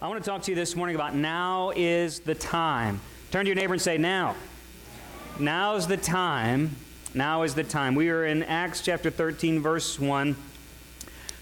I 0.00 0.06
want 0.06 0.22
to 0.22 0.30
talk 0.30 0.42
to 0.42 0.52
you 0.52 0.54
this 0.54 0.76
morning 0.76 0.94
about 0.94 1.16
now 1.16 1.72
is 1.74 2.20
the 2.20 2.36
time. 2.36 3.00
Turn 3.32 3.46
to 3.46 3.48
your 3.48 3.56
neighbor 3.56 3.72
and 3.72 3.82
say, 3.82 3.98
Now. 3.98 4.36
Now's 5.40 5.88
the 5.88 5.96
time. 5.96 6.76
Now 7.14 7.42
is 7.42 7.56
the 7.56 7.64
time. 7.64 7.96
We 7.96 8.08
are 8.10 8.24
in 8.24 8.44
Acts 8.44 8.80
chapter 8.80 9.10
13, 9.10 9.58
verse 9.58 9.98
1. 9.98 10.36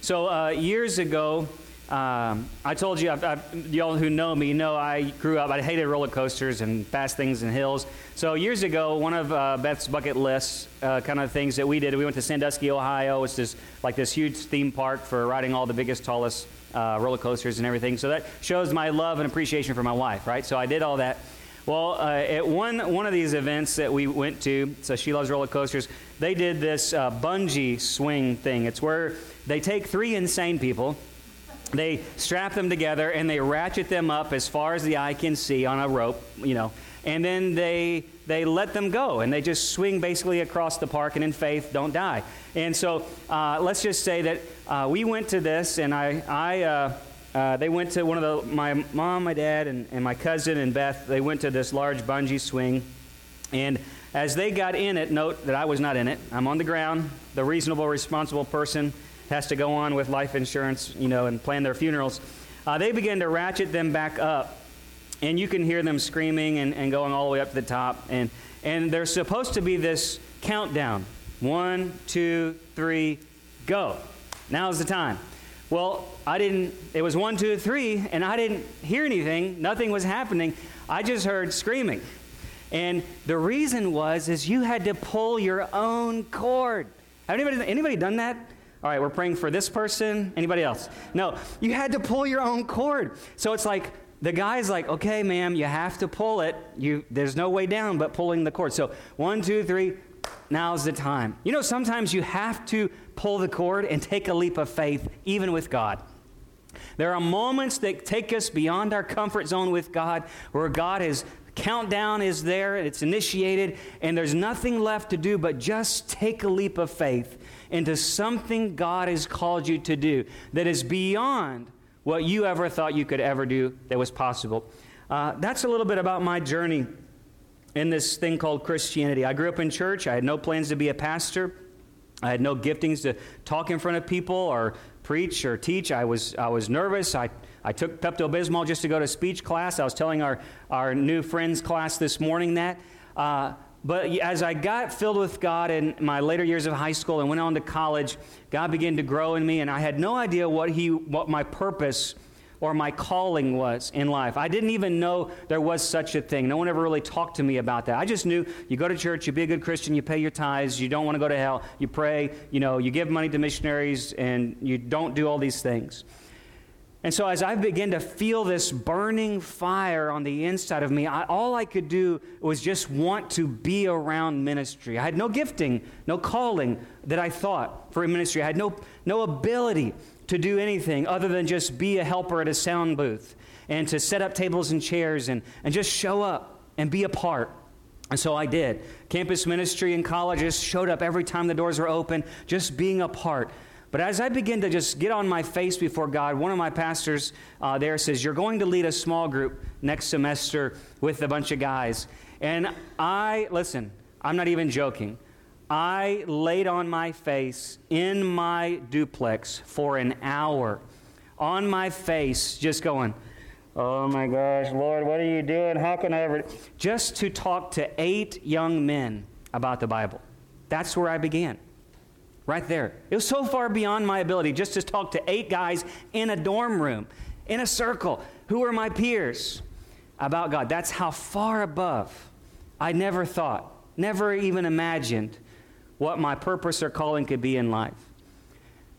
So, 0.01 0.31
uh, 0.31 0.49
years 0.49 0.99
ago, 0.99 1.49
um, 1.89 2.49
I 2.65 2.75
told 2.75 3.01
you, 3.01 3.13
I've, 3.13 3.23
I've, 3.23 3.67
y'all 3.73 3.97
who 3.97 4.11
know 4.11 4.35
me 4.35 4.53
know 4.53 4.75
I 4.75 5.03
grew 5.03 5.39
up, 5.39 5.51
I 5.51 5.63
hated 5.63 5.87
roller 5.87 6.09
coasters 6.09 6.61
and 6.61 6.85
fast 6.85 7.17
things 7.17 7.45
and 7.45 7.53
hills. 7.53 7.87
So, 8.17 8.35
years 8.35 8.65
ago, 8.65 8.97
one 8.97 9.15
of 9.15 9.33
uh, 9.33 9.57
Beth's 9.59 9.87
bucket 9.87 10.17
lists 10.17 10.67
uh, 10.83 11.01
kind 11.01 11.21
of 11.21 11.31
things 11.31 11.55
that 11.57 11.69
we 11.69 11.79
did, 11.79 11.95
we 11.95 12.05
went 12.05 12.17
to 12.17 12.23
Sandusky, 12.23 12.73
Ohio. 12.73 13.23
It's 13.23 13.37
this, 13.37 13.55
like 13.85 13.95
this 13.95 14.11
huge 14.11 14.35
theme 14.37 14.73
park 14.73 15.05
for 15.05 15.29
riding 15.29 15.55
all 15.55 15.67
the 15.67 15.75
biggest, 15.75 16.05
tallest 16.05 16.49
uh, 16.75 16.99
roller 17.01 17.19
coasters 17.19 17.59
and 17.59 17.67
everything. 17.67 17.99
So, 17.99 18.09
that 18.09 18.25
shows 18.41 18.73
my 18.73 18.89
love 18.89 19.21
and 19.21 19.31
appreciation 19.31 19.77
for 19.77 19.85
my 19.85 19.93
wife, 19.93 20.27
right? 20.27 20.45
So, 20.45 20.59
I 20.59 20.67
did 20.67 20.83
all 20.83 20.97
that. 20.97 21.19
Well, 21.67 21.93
uh, 22.01 22.11
at 22.15 22.47
one, 22.47 22.93
one 22.93 23.07
of 23.07 23.13
these 23.13 23.35
events 23.35 23.77
that 23.77 23.93
we 23.93 24.07
went 24.07 24.41
to, 24.43 24.75
so 24.83 24.95
she 24.95 25.13
loves 25.13 25.31
roller 25.31 25.49
coasters, 25.49 25.89
they 26.19 26.35
did 26.35 26.61
this 26.61 26.93
uh, 26.93 27.11
bungee 27.11 27.81
swing 27.81 28.37
thing. 28.37 28.67
It's 28.67 28.81
where 28.81 29.15
they 29.47 29.61
take 29.61 29.87
three 29.87 30.15
insane 30.15 30.59
people, 30.61 30.97
they 31.73 32.01
strap 32.17 32.55
them 32.55 32.71
together, 32.71 33.11
and 33.11 33.29
they 33.29 33.41
ratchet 33.41 33.89
them 33.89 34.11
up 34.11 34.33
as 34.33 34.49
far 34.49 34.75
as 34.75 34.83
the 34.83 34.97
eye 34.97 35.15
can 35.15 35.37
see 35.37 35.67
on 35.67 35.81
a 35.81 35.89
rope, 35.89 36.23
you 36.39 36.55
know, 36.55 36.73
and 37.05 37.25
then 37.25 37.55
they, 37.55 38.05
they 38.27 38.45
let 38.45 38.73
them 38.73 38.91
go, 38.91 39.21
and 39.21 39.33
they 39.33 39.41
just 39.41 39.71
swing 39.71 40.01
basically 40.01 40.41
across 40.41 40.79
the 40.79 40.87
park, 40.87 41.17
and 41.17 41.25
in 41.25 41.33
faith, 41.33 41.71
don't 41.73 41.93
die. 41.93 42.23
And 42.55 42.75
so 42.75 43.07
uh, 43.31 43.59
let's 43.61 43.83
just 43.83 44.03
say 44.05 44.23
that 44.23 44.41
uh, 44.67 44.89
we 44.91 45.05
went 45.05 45.29
to 45.29 45.41
this, 45.41 45.79
and 45.79 45.95
I, 45.95 46.23
I 46.29 46.63
uh, 46.63 46.93
uh, 47.37 47.57
they 47.59 47.69
went 47.69 47.91
to 47.93 48.03
one 48.03 48.23
of 48.23 48.47
the, 48.47 48.55
my 48.55 48.73
mom, 48.95 49.25
my 49.25 49.35
dad, 49.35 49.67
and, 49.67 49.87
and 49.93 50.03
my 50.03 50.15
cousin 50.15 50.57
and 50.57 50.73
Beth, 50.73 51.07
they 51.07 51.21
went 51.21 51.43
to 51.43 51.51
this 51.51 51.73
large 51.73 52.01
bungee 52.01 52.41
swing. 52.41 52.83
And 53.53 53.79
as 54.15 54.35
they 54.35 54.51
got 54.51 54.75
in 54.75 54.97
it, 54.97 55.11
note 55.11 55.45
that 55.45 55.55
I 55.55 55.67
was 55.67 55.79
not 55.79 55.97
in 55.97 56.09
it. 56.09 56.19
I'm 56.33 56.47
on 56.49 56.57
the 56.57 56.65
ground. 56.65 57.11
The 57.35 57.45
reasonable, 57.45 57.87
responsible 57.87 58.47
person 58.47 58.95
has 59.31 59.47
to 59.49 59.57
go 59.57 59.73
on 59.73 59.95
with 59.95 60.09
life 60.09 60.35
insurance, 60.35 60.95
you 60.97 61.09
know, 61.09 61.27
and 61.27 61.43
plan 61.43 61.63
their 61.63 61.75
funerals. 61.75 62.21
Uh, 62.67 62.79
they 62.79 62.93
begin 62.93 63.21
to 63.21 63.29
ratchet 63.29 63.73
them 63.73 63.93
back 63.93 64.19
up. 64.19 64.59
And 65.23 65.41
you 65.41 65.49
can 65.49 65.65
hear 65.65 65.83
them 65.83 65.99
screaming 65.99 66.59
and, 66.59 66.75
and 66.75 66.91
going 66.91 67.13
all 67.13 67.25
the 67.27 67.31
way 67.31 67.41
up 67.41 67.49
to 67.51 67.55
the 67.55 67.63
top. 67.63 68.05
And, 68.11 68.29
and 68.63 68.91
there's 68.91 69.13
supposed 69.13 69.55
to 69.55 69.63
be 69.63 69.77
this 69.77 70.19
countdown 70.43 71.07
one, 71.41 71.93
two, 72.07 72.57
three, 72.75 73.19
go. 73.67 73.97
Now's 74.51 74.79
the 74.79 74.85
time. 74.85 75.19
Well, 75.69 76.07
I 76.27 76.39
didn't, 76.39 76.75
it 76.95 77.03
was 77.03 77.17
one, 77.17 77.37
two, 77.37 77.57
three, 77.59 78.07
and 78.13 78.25
I 78.25 78.37
didn't 78.37 78.65
hear 78.83 79.05
anything. 79.05 79.61
Nothing 79.61 79.91
was 79.91 80.05
happening. 80.05 80.55
I 80.89 81.03
just 81.03 81.27
heard 81.27 81.53
screaming. 81.53 82.01
And 82.73 83.03
the 83.27 83.37
reason 83.37 83.93
was, 83.93 84.29
is 84.29 84.49
you 84.49 84.63
had 84.63 84.85
to 84.85 84.95
pull 84.95 85.39
your 85.39 85.69
own 85.73 86.25
cord. 86.25 86.87
Have 87.29 87.39
anybody, 87.39 87.69
anybody 87.69 87.97
done 87.97 88.17
that? 88.17 88.37
All 88.83 88.91
right, 88.91 89.01
we're 89.01 89.11
praying 89.11 89.37
for 89.37 89.51
this 89.51 89.69
person. 89.69 90.33
Anybody 90.37 90.63
else? 90.63 90.89
No, 91.15 91.37
you 91.61 91.73
had 91.73 91.93
to 91.93 92.01
pull 92.01 92.27
your 92.27 92.41
own 92.41 92.67
cord. 92.67 93.19
So 93.37 93.53
it's 93.53 93.65
like, 93.65 93.93
the 94.23 94.33
guy's 94.33 94.71
like, 94.71 94.89
okay, 94.89 95.23
ma'am, 95.23 95.55
you 95.55 95.65
have 95.65 95.99
to 95.99 96.09
pull 96.09 96.41
it. 96.41 96.57
You, 96.77 97.05
there's 97.11 97.37
no 97.37 97.51
way 97.51 97.67
down 97.67 97.99
but 97.99 98.13
pulling 98.15 98.45
the 98.45 98.51
cord. 98.51 98.73
So 98.73 98.93
one, 99.17 99.43
two, 99.43 99.63
three, 99.63 99.95
now's 100.51 100.85
the 100.85 100.93
time. 100.93 101.37
You 101.45 101.53
know, 101.53 101.63
sometimes 101.63 102.15
you 102.15 102.23
have 102.23 102.65
to 102.67 102.89
pull 103.15 103.39
the 103.39 103.49
cord 103.49 103.85
and 103.85 104.03
take 104.03 104.29
a 104.29 104.35
leap 104.35 104.59
of 104.59 104.69
faith, 104.69 105.09
even 105.25 105.53
with 105.53 105.71
God. 105.71 106.03
There 106.97 107.15
are 107.15 107.21
moments 107.21 107.79
that 107.79 108.05
take 108.05 108.33
us 108.33 108.51
beyond 108.51 108.93
our 108.93 109.03
comfort 109.03 109.49
zone 109.49 109.71
with 109.71 109.93
God, 109.93 110.25
where 110.53 110.69
God 110.69 111.03
is 111.03 111.25
countdown 111.57 112.23
is 112.23 112.45
there, 112.45 112.77
it's 112.77 113.03
initiated, 113.03 113.79
and 114.01 114.17
there's 114.17 114.35
nothing 114.35 114.79
left 114.79 115.11
to 115.11 115.17
do 115.17 115.37
but 115.37 115.59
just 115.59 116.09
take 116.09 116.45
a 116.45 116.49
leap 116.49 116.79
of 116.79 116.91
faith 116.91 117.43
into 117.71 117.97
something 117.97 118.77
God 118.77 119.09
has 119.09 119.27
called 119.27 119.67
you 119.67 119.79
to 119.79 119.97
do 119.97 120.25
that 120.53 120.69
is 120.69 120.85
beyond 120.85 121.67
what 122.05 122.23
you 122.23 122.47
ever 122.47 122.69
thought 122.69 122.95
you 122.95 123.05
could 123.05 123.21
ever 123.21 123.45
do 123.45 123.77
that 123.89 123.99
was 123.99 124.13
possible. 124.13 124.65
Uh, 125.11 125.33
that's 125.39 125.65
a 125.65 125.69
little 125.69 125.87
bit 125.87 125.99
about 125.99 126.23
my 126.23 126.39
journey 126.39 126.87
in 127.75 127.91
this 127.91 128.17
thing 128.17 128.39
called 128.39 128.63
Christianity. 128.63 129.25
I 129.25 129.33
grew 129.33 129.49
up 129.49 129.59
in 129.59 129.71
church. 129.71 130.07
I 130.07 130.15
had 130.15 130.25
no 130.25 130.39
plans 130.39 130.69
to 130.69 130.77
be 130.77 130.89
a 130.89 130.95
pastor. 130.95 131.55
I 132.23 132.31
had 132.31 132.41
no 132.41 132.55
giftings 132.55 133.03
to 133.03 133.15
talk 133.45 133.71
in 133.71 133.79
front 133.79 133.97
of 133.97 134.07
people 134.07 134.37
or 134.37 134.75
preach 135.03 135.45
or 135.45 135.57
teach. 135.57 135.93
I 135.93 136.05
was, 136.05 136.35
I 136.37 136.49
was 136.49 136.71
nervous. 136.71 137.15
I, 137.15 137.29
I 137.67 137.73
took 137.73 138.01
Pepto 138.01 138.31
Bismol 138.31 138.65
just 138.65 138.83
to 138.83 138.89
go 138.89 139.01
to 139.01 139.09
speech 139.09 139.43
class. 139.43 139.81
I 139.81 139.85
was 139.85 139.93
telling 139.93 140.23
our, 140.23 140.39
our 140.71 140.95
new 140.95 141.21
friends 141.21 141.61
class 141.61 141.99
this 141.99 142.21
morning 142.21 142.55
that. 142.55 142.79
Uh, 143.17 143.55
but 143.85 144.07
as 144.21 144.41
I 144.41 144.55
got 144.55 144.93
filled 144.93 145.17
with 145.17 145.41
God 145.41 145.73
in 145.73 145.97
my 145.99 146.21
later 146.21 146.45
years 146.45 146.67
of 146.67 146.75
high 146.75 146.93
school 146.93 147.19
and 147.19 147.29
went 147.29 147.41
on 147.41 147.55
to 147.55 147.61
college, 147.61 148.19
God 148.51 148.71
began 148.71 148.97
to 148.99 149.03
grow 149.03 149.35
in 149.35 149.45
me, 149.45 149.59
and 149.59 149.69
I 149.69 149.81
had 149.81 149.99
no 149.99 150.15
idea 150.15 150.49
what, 150.49 150.71
he, 150.71 150.91
what 150.91 151.29
my 151.29 151.43
purpose 151.43 152.15
or 152.61 152.73
my 152.73 152.93
calling 152.93 153.57
was 153.57 153.91
in 153.93 154.07
life. 154.07 154.37
I 154.37 154.47
didn't 154.47 154.71
even 154.71 155.01
know 155.01 155.33
there 155.49 155.61
was 155.61 155.83
such 155.83 156.15
a 156.15 156.23
thing. 156.23 156.47
No 156.47 156.57
one 156.57 156.69
ever 156.69 156.81
really 156.81 157.01
talked 157.01 157.39
to 157.39 157.43
me 157.43 157.57
about 157.57 157.87
that. 157.87 157.99
I 157.99 158.05
just 158.05 158.27
knew 158.27 158.47
you 158.69 158.77
go 158.77 158.87
to 158.87 158.97
church, 158.97 159.27
you 159.27 159.33
be 159.33 159.43
a 159.43 159.47
good 159.47 159.63
Christian, 159.63 159.93
you 159.97 160.03
pay 160.03 160.19
your 160.19 160.31
tithes, 160.31 160.81
you 160.81 160.89
don't 160.89 161.05
want 161.05 161.17
to 161.17 161.21
go 161.21 161.27
to 161.27 161.37
hell, 161.37 161.63
you 161.81 161.89
pray, 161.89 162.31
you 162.53 162.61
know, 162.61 162.79
you 162.79 162.93
give 162.93 163.11
money 163.11 163.29
to 163.29 163.39
missionaries, 163.39 164.13
and 164.13 164.57
you 164.63 164.79
don't 164.79 165.17
do 165.17 165.27
all 165.27 165.39
these 165.39 165.63
things. 165.63 166.05
And 167.07 167.15
so, 167.15 167.29
as 167.29 167.41
I 167.41 167.55
began 167.55 167.93
to 167.93 168.01
feel 168.01 168.43
this 168.43 168.73
burning 168.73 169.41
fire 169.41 170.11
on 170.11 170.25
the 170.25 170.45
inside 170.45 170.83
of 170.83 170.91
me, 170.91 171.07
I, 171.07 171.23
all 171.27 171.55
I 171.55 171.65
could 171.65 171.89
do 171.89 172.21
was 172.41 172.61
just 172.61 172.91
want 172.91 173.31
to 173.31 173.47
be 173.47 173.87
around 173.87 174.43
ministry. 174.43 174.99
I 174.99 175.05
had 175.05 175.17
no 175.17 175.29
gifting, 175.29 175.83
no 176.09 176.19
calling 176.19 176.85
that 177.05 177.21
I 177.21 177.31
thought 177.31 177.93
for 177.93 178.09
ministry. 178.09 178.43
I 178.43 178.47
had 178.47 178.57
no, 178.57 178.75
no 179.05 179.21
ability 179.21 179.95
to 180.27 180.37
do 180.37 180.59
anything 180.59 181.07
other 181.07 181.29
than 181.29 181.47
just 181.47 181.79
be 181.79 181.99
a 181.99 182.05
helper 182.05 182.41
at 182.41 182.49
a 182.49 182.55
sound 182.55 182.97
booth 182.97 183.37
and 183.69 183.87
to 183.87 184.01
set 184.01 184.21
up 184.21 184.35
tables 184.35 184.73
and 184.73 184.83
chairs 184.83 185.29
and, 185.29 185.43
and 185.63 185.73
just 185.73 185.93
show 185.93 186.23
up 186.23 186.61
and 186.77 186.91
be 186.91 187.05
a 187.05 187.09
part. 187.09 187.53
And 188.11 188.19
so 188.19 188.35
I 188.35 188.47
did. 188.47 188.83
Campus 189.09 189.47
ministry 189.47 189.95
in 189.95 190.03
colleges 190.03 190.59
showed 190.59 190.89
up 190.89 191.03
every 191.03 191.23
time 191.23 191.47
the 191.47 191.55
doors 191.55 191.79
were 191.79 191.89
open, 191.89 192.25
just 192.49 192.77
being 192.77 193.01
a 193.01 193.09
part. 193.09 193.53
But 193.91 194.01
as 194.01 194.21
I 194.21 194.29
begin 194.29 194.61
to 194.63 194.69
just 194.69 194.99
get 194.99 195.11
on 195.11 195.29
my 195.29 195.43
face 195.43 195.77
before 195.77 196.09
God, 196.09 196.37
one 196.37 196.51
of 196.51 196.59
my 196.59 196.71
pastors 196.71 197.33
uh, 197.61 197.79
there 197.79 197.97
says, 197.99 198.23
You're 198.23 198.35
going 198.35 198.59
to 198.59 198.67
lead 198.67 198.85
a 198.85 198.93
small 198.93 199.29
group 199.29 199.61
next 199.83 200.07
semester 200.07 200.77
with 201.01 201.23
a 201.23 201.29
bunch 201.29 201.53
of 201.53 201.59
guys. 201.59 202.09
And 202.41 202.69
I, 202.99 203.49
listen, 203.51 203.91
I'm 204.21 204.37
not 204.37 204.49
even 204.49 204.71
joking. 204.71 205.19
I 205.69 206.25
laid 206.27 206.67
on 206.67 206.89
my 206.89 207.13
face 207.13 207.79
in 207.91 208.25
my 208.25 208.81
duplex 208.91 209.63
for 209.65 209.99
an 209.99 210.15
hour, 210.23 210.81
on 211.39 211.67
my 211.67 211.91
face, 211.91 212.57
just 212.59 212.83
going, 212.83 213.15
Oh 213.75 214.09
my 214.09 214.27
gosh, 214.27 214.73
Lord, 214.73 215.07
what 215.07 215.21
are 215.21 215.25
you 215.25 215.43
doing? 215.43 215.77
How 215.77 215.97
can 215.97 216.15
I 216.15 216.21
ever? 216.21 216.45
Just 216.79 217.17
to 217.17 217.29
talk 217.29 217.73
to 217.73 217.91
eight 218.01 218.45
young 218.45 218.87
men 218.87 219.27
about 219.53 219.81
the 219.81 219.87
Bible. 219.87 220.21
That's 220.71 220.97
where 220.97 221.11
I 221.11 221.19
began. 221.19 221.59
Right 222.47 222.67
there. 222.67 222.95
It 223.11 223.17
was 223.17 223.27
so 223.27 223.45
far 223.45 223.69
beyond 223.69 224.07
my 224.07 224.21
ability 224.21 224.53
just 224.53 224.75
to 224.75 224.83
talk 224.83 225.11
to 225.13 225.23
eight 225.27 225.51
guys 225.51 225.85
in 226.13 226.31
a 226.31 226.37
dorm 226.37 226.81
room, 226.81 227.09
in 227.47 227.61
a 227.61 227.67
circle, 227.67 228.23
who 228.47 228.61
were 228.61 228.73
my 228.73 228.89
peers 228.89 229.63
about 230.19 230.53
God. 230.53 230.69
That's 230.69 230.91
how 230.91 231.11
far 231.11 231.63
above 231.63 232.31
I 232.81 232.93
never 232.93 233.25
thought, 233.25 233.73
never 233.97 234.33
even 234.33 234.65
imagined 234.65 235.39
what 235.99 236.19
my 236.19 236.35
purpose 236.35 236.83
or 236.83 236.91
calling 236.91 237.25
could 237.25 237.41
be 237.41 237.57
in 237.57 237.71
life. 237.71 237.95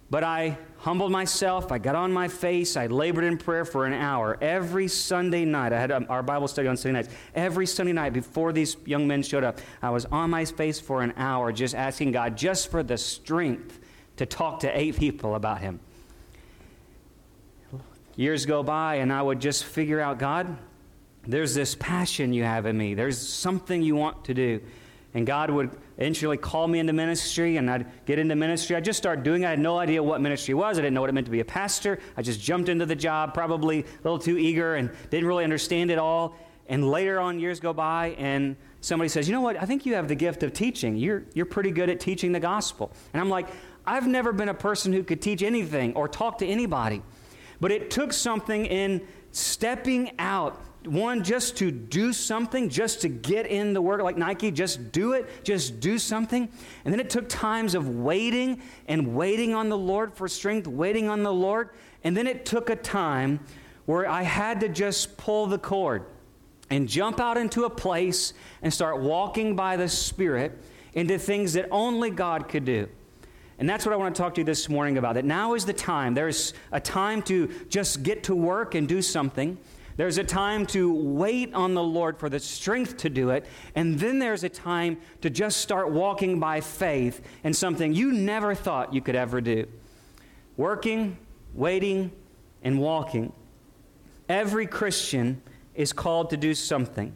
But 0.09 0.23
I 0.23 0.57
humbled 0.77 1.11
myself. 1.11 1.71
I 1.71 1.79
got 1.79 1.95
on 1.95 2.13
my 2.13 2.27
face. 2.27 2.77
I 2.77 2.87
labored 2.87 3.25
in 3.25 3.37
prayer 3.37 3.65
for 3.65 3.85
an 3.85 3.93
hour 3.93 4.37
every 4.39 4.87
Sunday 4.87 5.43
night. 5.43 5.73
I 5.73 5.79
had 5.79 5.91
um, 5.91 6.05
our 6.09 6.23
Bible 6.23 6.47
study 6.47 6.67
on 6.67 6.77
Sunday 6.77 6.99
nights. 6.99 7.13
Every 7.35 7.65
Sunday 7.65 7.93
night 7.93 8.13
before 8.13 8.53
these 8.53 8.77
young 8.85 9.07
men 9.07 9.21
showed 9.21 9.43
up, 9.43 9.59
I 9.81 9.89
was 9.89 10.05
on 10.05 10.29
my 10.29 10.45
face 10.45 10.79
for 10.79 11.01
an 11.01 11.13
hour 11.17 11.51
just 11.51 11.75
asking 11.75 12.13
God 12.13 12.37
just 12.37 12.71
for 12.71 12.83
the 12.83 12.97
strength 12.97 13.79
to 14.15 14.25
talk 14.25 14.61
to 14.61 14.79
eight 14.79 14.97
people 14.97 15.35
about 15.35 15.59
Him. 15.59 15.79
Years 18.15 18.45
go 18.45 18.63
by, 18.63 18.95
and 18.95 19.11
I 19.11 19.21
would 19.21 19.39
just 19.39 19.63
figure 19.63 19.99
out 19.99 20.19
God, 20.19 20.57
there's 21.27 21.53
this 21.53 21.75
passion 21.75 22.33
you 22.33 22.43
have 22.43 22.65
in 22.65 22.77
me, 22.77 22.93
there's 22.93 23.19
something 23.19 23.83
you 23.83 23.95
want 23.95 24.25
to 24.25 24.33
do. 24.33 24.61
And 25.13 25.25
God 25.25 25.49
would 25.49 25.71
eventually 25.97 26.37
call 26.37 26.67
me 26.67 26.79
into 26.79 26.93
ministry, 26.93 27.57
and 27.57 27.69
I'd 27.69 28.05
get 28.05 28.19
into 28.19 28.35
ministry. 28.35 28.75
I 28.75 28.81
just 28.81 28.97
started 28.97 29.23
doing 29.23 29.43
it. 29.43 29.47
I 29.47 29.49
had 29.51 29.59
no 29.59 29.77
idea 29.77 30.03
what 30.03 30.21
ministry 30.21 30.53
was. 30.53 30.77
I 30.77 30.81
didn't 30.81 30.93
know 30.93 31.01
what 31.01 31.09
it 31.09 31.13
meant 31.13 31.25
to 31.25 31.31
be 31.31 31.39
a 31.39 31.45
pastor. 31.45 31.99
I 32.15 32.21
just 32.21 32.41
jumped 32.41 32.69
into 32.69 32.85
the 32.85 32.95
job, 32.95 33.33
probably 33.33 33.79
a 33.79 33.85
little 34.03 34.19
too 34.19 34.37
eager, 34.37 34.75
and 34.75 34.91
didn't 35.09 35.27
really 35.27 35.43
understand 35.43 35.91
it 35.91 35.97
all. 35.97 36.35
And 36.67 36.89
later 36.91 37.19
on, 37.19 37.39
years 37.39 37.59
go 37.59 37.73
by, 37.73 38.09
and 38.17 38.57
somebody 38.81 39.09
says, 39.09 39.27
You 39.27 39.33
know 39.33 39.41
what? 39.41 39.55
I 39.55 39.65
think 39.65 39.85
you 39.85 39.95
have 39.95 40.07
the 40.07 40.15
gift 40.15 40.43
of 40.43 40.53
teaching. 40.53 40.97
You're, 40.97 41.23
you're 41.33 41.45
pretty 41.45 41.71
good 41.71 41.89
at 41.89 41.99
teaching 41.99 42.31
the 42.31 42.39
gospel. 42.39 42.91
And 43.13 43.21
I'm 43.21 43.29
like, 43.29 43.47
I've 43.85 44.07
never 44.07 44.33
been 44.33 44.49
a 44.49 44.53
person 44.53 44.91
who 44.91 45.03
could 45.03 45.21
teach 45.21 45.41
anything 45.41 45.93
or 45.93 46.09
talk 46.09 46.39
to 46.39 46.45
anybody. 46.45 47.01
But 47.61 47.71
it 47.71 47.89
took 47.89 48.11
something 48.11 48.65
in 48.65 49.07
stepping 49.31 50.11
out 50.19 50.61
one 50.87 51.23
just 51.23 51.57
to 51.57 51.71
do 51.71 52.13
something 52.13 52.69
just 52.69 53.01
to 53.01 53.09
get 53.09 53.45
in 53.45 53.73
the 53.73 53.81
work 53.81 54.01
like 54.01 54.17
nike 54.17 54.51
just 54.51 54.91
do 54.91 55.13
it 55.13 55.43
just 55.43 55.79
do 55.79 55.97
something 55.97 56.49
and 56.85 56.93
then 56.93 56.99
it 56.99 57.09
took 57.09 57.27
times 57.29 57.75
of 57.75 57.89
waiting 57.89 58.61
and 58.87 59.15
waiting 59.15 59.53
on 59.53 59.69
the 59.69 59.77
lord 59.77 60.13
for 60.13 60.27
strength 60.27 60.67
waiting 60.67 61.09
on 61.09 61.23
the 61.23 61.33
lord 61.33 61.69
and 62.03 62.15
then 62.15 62.27
it 62.27 62.45
took 62.45 62.69
a 62.69 62.75
time 62.75 63.39
where 63.85 64.07
i 64.07 64.21
had 64.21 64.59
to 64.59 64.69
just 64.69 65.17
pull 65.17 65.47
the 65.47 65.57
cord 65.57 66.05
and 66.69 66.87
jump 66.87 67.19
out 67.19 67.37
into 67.37 67.65
a 67.65 67.69
place 67.69 68.33
and 68.61 68.73
start 68.73 68.99
walking 68.99 69.55
by 69.55 69.77
the 69.77 69.87
spirit 69.87 70.57
into 70.93 71.17
things 71.17 71.53
that 71.53 71.67
only 71.71 72.09
god 72.09 72.49
could 72.49 72.65
do 72.65 72.87
and 73.59 73.67
that's 73.67 73.85
what 73.85 73.93
I 73.93 73.95
want 73.95 74.15
to 74.15 74.21
talk 74.21 74.35
to 74.35 74.41
you 74.41 74.45
this 74.45 74.69
morning 74.69 74.99
about. 74.99 75.15
That 75.15 75.25
now 75.25 75.55
is 75.55 75.65
the 75.65 75.73
time. 75.73 76.13
There's 76.13 76.53
a 76.71 76.79
time 76.79 77.23
to 77.23 77.47
just 77.69 78.03
get 78.03 78.23
to 78.25 78.35
work 78.35 78.75
and 78.75 78.87
do 78.87 79.01
something. 79.01 79.57
There's 79.97 80.19
a 80.19 80.23
time 80.23 80.67
to 80.67 80.93
wait 80.93 81.55
on 81.55 81.73
the 81.73 81.83
Lord 81.83 82.19
for 82.19 82.29
the 82.29 82.39
strength 82.39 82.97
to 82.97 83.09
do 83.09 83.31
it. 83.31 83.47
And 83.73 83.99
then 83.99 84.19
there's 84.19 84.43
a 84.43 84.49
time 84.49 84.97
to 85.21 85.29
just 85.31 85.57
start 85.57 85.91
walking 85.91 86.39
by 86.39 86.61
faith 86.61 87.21
in 87.43 87.53
something 87.53 87.93
you 87.93 88.11
never 88.11 88.53
thought 88.53 88.93
you 88.93 89.01
could 89.01 89.15
ever 89.15 89.41
do. 89.41 89.67
Working, 90.55 91.17
waiting, 91.53 92.11
and 92.63 92.79
walking. 92.79 93.33
Every 94.29 94.67
Christian 94.67 95.41
is 95.73 95.93
called 95.93 96.29
to 96.29 96.37
do 96.37 96.53
something. 96.53 97.15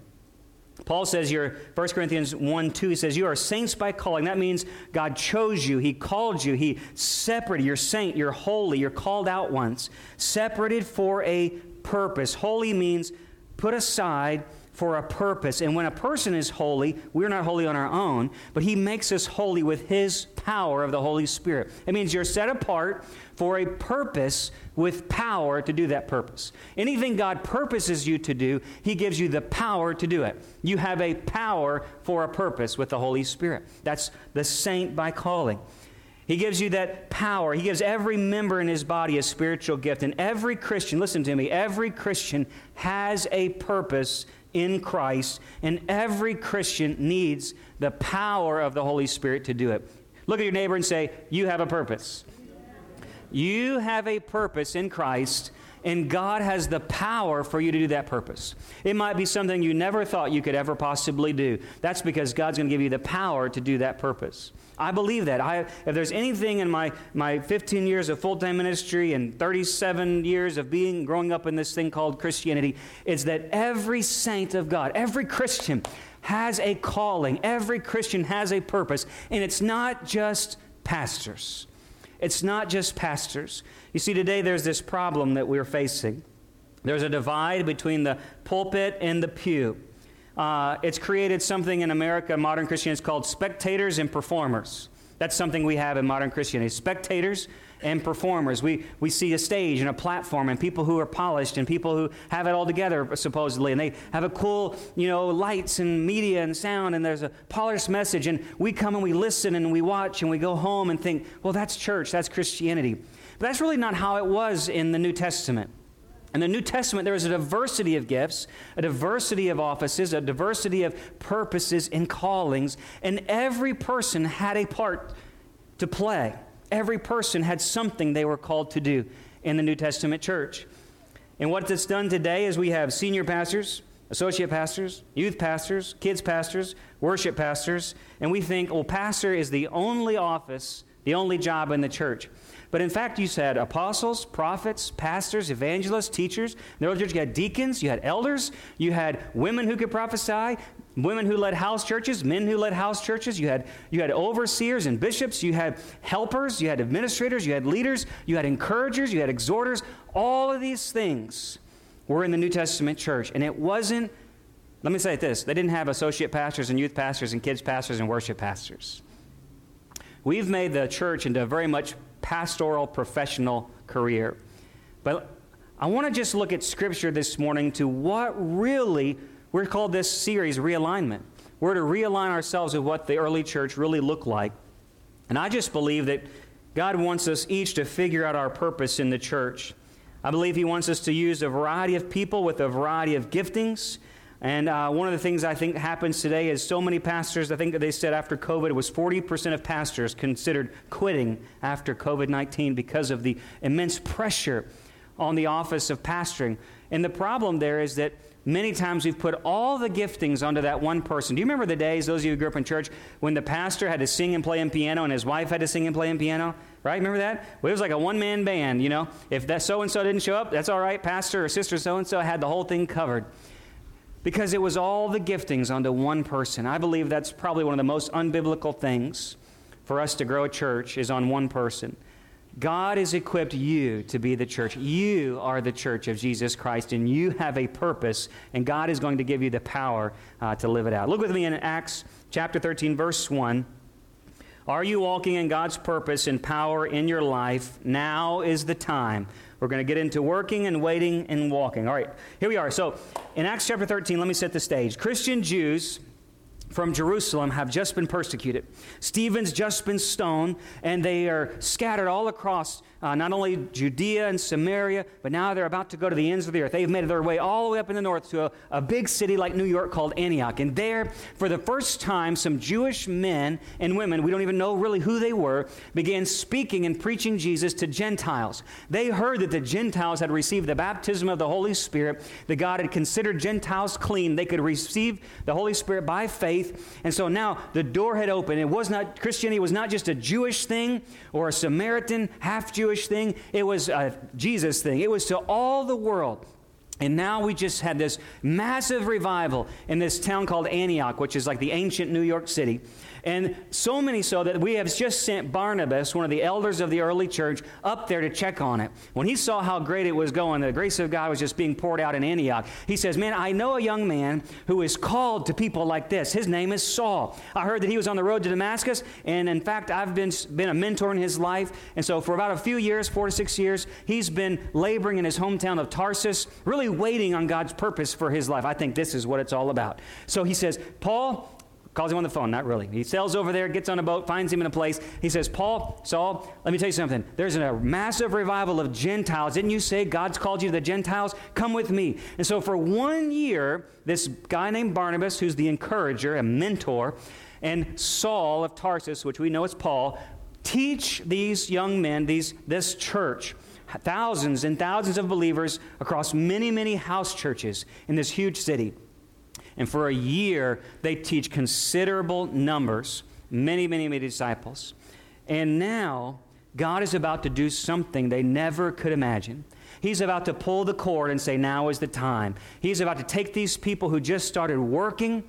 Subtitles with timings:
[0.85, 4.25] Paul says you're 1 Corinthians 1 2, he says, You are saints by calling.
[4.25, 7.65] That means God chose you, He called you, He separated.
[7.65, 12.33] You're saint, you're holy, you're called out once, separated for a purpose.
[12.33, 13.11] Holy means
[13.57, 14.43] put aside
[14.73, 15.61] for a purpose.
[15.61, 19.11] And when a person is holy, we're not holy on our own, but He makes
[19.11, 21.71] us holy with His power of the Holy Spirit.
[21.85, 23.03] It means you're set apart
[23.35, 26.51] for a purpose with power to do that purpose.
[26.77, 30.41] Anything God purposes you to do, He gives you the power to do it.
[30.61, 33.67] You have a power for a purpose with the Holy Spirit.
[33.83, 35.59] That's the saint by calling.
[36.31, 37.53] He gives you that power.
[37.53, 40.01] He gives every member in his body a spiritual gift.
[40.01, 46.33] And every Christian, listen to me, every Christian has a purpose in Christ, and every
[46.33, 49.91] Christian needs the power of the Holy Spirit to do it.
[50.25, 52.23] Look at your neighbor and say, You have a purpose.
[53.29, 55.51] You have a purpose in Christ,
[55.83, 58.55] and God has the power for you to do that purpose.
[58.83, 61.59] It might be something you never thought you could ever possibly do.
[61.81, 64.51] That's because God's going to give you the power to do that purpose.
[64.77, 65.41] I believe that.
[65.41, 70.25] I, if there's anything in my, my 15 years of full time ministry and 37
[70.25, 72.75] years of being growing up in this thing called Christianity,
[73.05, 75.83] it's that every saint of God, every Christian,
[76.21, 77.39] has a calling.
[77.43, 79.05] Every Christian has a purpose.
[79.29, 81.67] And it's not just pastors.
[82.21, 83.63] It's not just pastors.
[83.93, 86.23] You see, today there's this problem that we're facing.
[86.83, 89.77] There's a divide between the pulpit and the pew.
[90.37, 94.89] Uh, it's created something in America, modern Christianity, called spectators and performers.
[95.17, 97.47] That's something we have in modern Christianity spectators
[97.83, 98.61] and performers.
[98.61, 101.95] We, we see a stage and a platform and people who are polished and people
[101.95, 103.71] who have it all together, supposedly.
[103.71, 107.29] And they have a cool, you know, lights and media and sound and there's a
[107.49, 108.27] polished message.
[108.27, 111.27] And we come and we listen and we watch and we go home and think,
[111.43, 112.93] well, that's church, that's Christianity.
[112.93, 115.69] But that's really not how it was in the New Testament.
[116.33, 118.47] In the New Testament, there was a diversity of gifts,
[118.77, 124.65] a diversity of offices, a diversity of purposes and callings, and every person had a
[124.65, 125.13] part
[125.79, 126.35] to play.
[126.71, 129.05] Every person had something they were called to do
[129.43, 130.65] in the New Testament church.
[131.39, 136.21] And what it's done today is we have senior pastors, associate pastors, youth pastors, kids
[136.21, 141.71] pastors, worship pastors, and we think, well, pastor is the only office, the only job
[141.71, 142.29] in the church.
[142.69, 146.53] But in fact, you had apostles, prophets, pastors, evangelists, teachers.
[146.53, 149.91] In the early church, you had deacons, you had elders, you had women who could
[149.91, 150.57] prophesy,
[150.97, 153.39] women who led house churches, men who led house churches.
[153.39, 157.65] You had, you had overseers and bishops, you had helpers, you had administrators, you had
[157.65, 159.83] leaders, you had encouragers, you had exhorters.
[160.13, 161.59] All of these things
[162.07, 163.31] were in the New Testament church.
[163.33, 164.11] And it wasn't,
[164.83, 167.99] let me say this they didn't have associate pastors and youth pastors and kids pastors
[167.99, 169.01] and worship pastors.
[170.23, 174.37] We've made the church into a very much pastoral professional career.
[175.03, 175.29] But
[175.79, 179.17] I want to just look at Scripture this morning to what really,
[179.51, 181.21] we're called this series realignment.
[181.59, 184.51] We're to realign ourselves with what the early church really looked like.
[185.29, 186.23] And I just believe that
[186.73, 189.73] God wants us each to figure out our purpose in the church.
[190.23, 193.29] I believe He wants us to use a variety of people with a variety of
[193.29, 193.97] giftings
[194.43, 197.55] and uh, one of the things I think happens today is so many pastors, I
[197.55, 202.73] think they said after COVID, it was 40% of pastors considered quitting after COVID 19
[202.73, 204.65] because of the immense pressure
[205.19, 206.57] on the office of pastoring.
[206.91, 208.13] And the problem there is that
[208.45, 211.35] many times we've put all the giftings onto that one person.
[211.35, 212.89] Do you remember the days, those of you who grew up in church,
[213.21, 215.67] when the pastor had to sing and play in piano and his wife had to
[215.67, 216.53] sing and play in piano?
[216.83, 216.95] Right?
[216.95, 217.45] Remember that?
[217.61, 219.07] Well, it was like a one man band, you know.
[219.29, 221.01] If that so and so didn't show up, that's all right.
[221.01, 223.25] Pastor or sister so and so had the whole thing covered
[224.23, 226.65] because it was all the giftings onto one person.
[226.65, 229.37] I believe that's probably one of the most unbiblical things
[229.83, 231.95] for us to grow a church is on one person.
[232.61, 234.77] God has equipped you to be the church.
[234.77, 238.99] You are the church of Jesus Christ, and you have a purpose, and God is
[238.99, 241.09] going to give you the power uh, to live it out.
[241.09, 243.65] Look with me in Acts chapter 13, verse 1.
[244.67, 247.79] Are you walking in God's purpose and power in your life?
[247.83, 249.25] Now is the time.
[249.59, 251.87] We're going to get into working and waiting and walking.
[251.87, 252.69] All right, here we are.
[252.69, 252.93] So
[253.35, 254.99] in Acts chapter 13, let me set the stage.
[254.99, 255.99] Christian Jews
[256.71, 258.65] from Jerusalem have just been persecuted.
[258.99, 264.39] Stephen's just been stoned, and they are scattered all across uh, not only Judea and
[264.39, 266.71] Samaria, but now they're about to go to the ends of the earth.
[266.71, 269.09] They've made their way all the way up in the north to a, a big
[269.09, 270.59] city like New York called Antioch.
[270.59, 274.75] And there, for the first time, some Jewish men and women, we don't even know
[274.75, 278.63] really who they were, began speaking and preaching Jesus to Gentiles.
[278.89, 282.79] They heard that the Gentiles had received the baptism of the Holy Spirit, that God
[282.79, 284.35] had considered Gentiles clean.
[284.35, 286.99] They could receive the Holy Spirit by faith.
[287.03, 288.59] And so now the door had opened.
[288.59, 291.01] It was not, Christianity was not just a Jewish thing
[291.33, 294.99] or a Samaritan, half Jewish Jewish thing, it was a Jesus thing.
[294.99, 296.45] It was to all the world.
[296.99, 301.47] And now we just had this massive revival in this town called Antioch, which is
[301.47, 302.81] like the ancient New York City.
[303.23, 306.89] And so many so that we have just sent Barnabas, one of the elders of
[306.89, 308.91] the early church, up there to check on it.
[309.13, 311.75] When he saw how great it was going, the grace of God was just being
[311.75, 315.45] poured out in Antioch, he says, Man, I know a young man who is called
[315.47, 316.33] to people like this.
[316.33, 317.37] His name is Saul.
[317.55, 320.31] I heard that he was on the road to Damascus, and in fact, I've been,
[320.55, 321.71] been a mentor in his life.
[321.95, 325.25] And so for about a few years, four to six years, he's been laboring in
[325.25, 328.65] his hometown of Tarsus, really waiting on God's purpose for his life.
[328.65, 329.99] I think this is what it's all about.
[330.27, 331.60] So he says, Paul,
[331.93, 332.87] Calls him on the phone, not really.
[332.87, 335.01] He sails over there, gets on a boat, finds him in a place.
[335.21, 337.21] He says, Paul, Saul, let me tell you something.
[337.35, 339.55] There's a massive revival of Gentiles.
[339.55, 341.35] Didn't you say God's called you to the Gentiles?
[341.53, 342.17] Come with me.
[342.37, 347.15] And so for one year, this guy named Barnabas, who's the encourager, a mentor,
[347.61, 350.17] and Saul of Tarsus, which we know is Paul,
[350.63, 353.53] teach these young men, these, this church,
[353.99, 358.93] thousands and thousands of believers across many, many house churches in this huge city.
[359.77, 364.93] And for a year, they teach considerable numbers, many, many, many disciples.
[365.47, 366.39] And now,
[366.75, 369.65] God is about to do something they never could imagine.
[370.01, 372.55] He's about to pull the cord and say, Now is the time.
[372.79, 375.43] He's about to take these people who just started working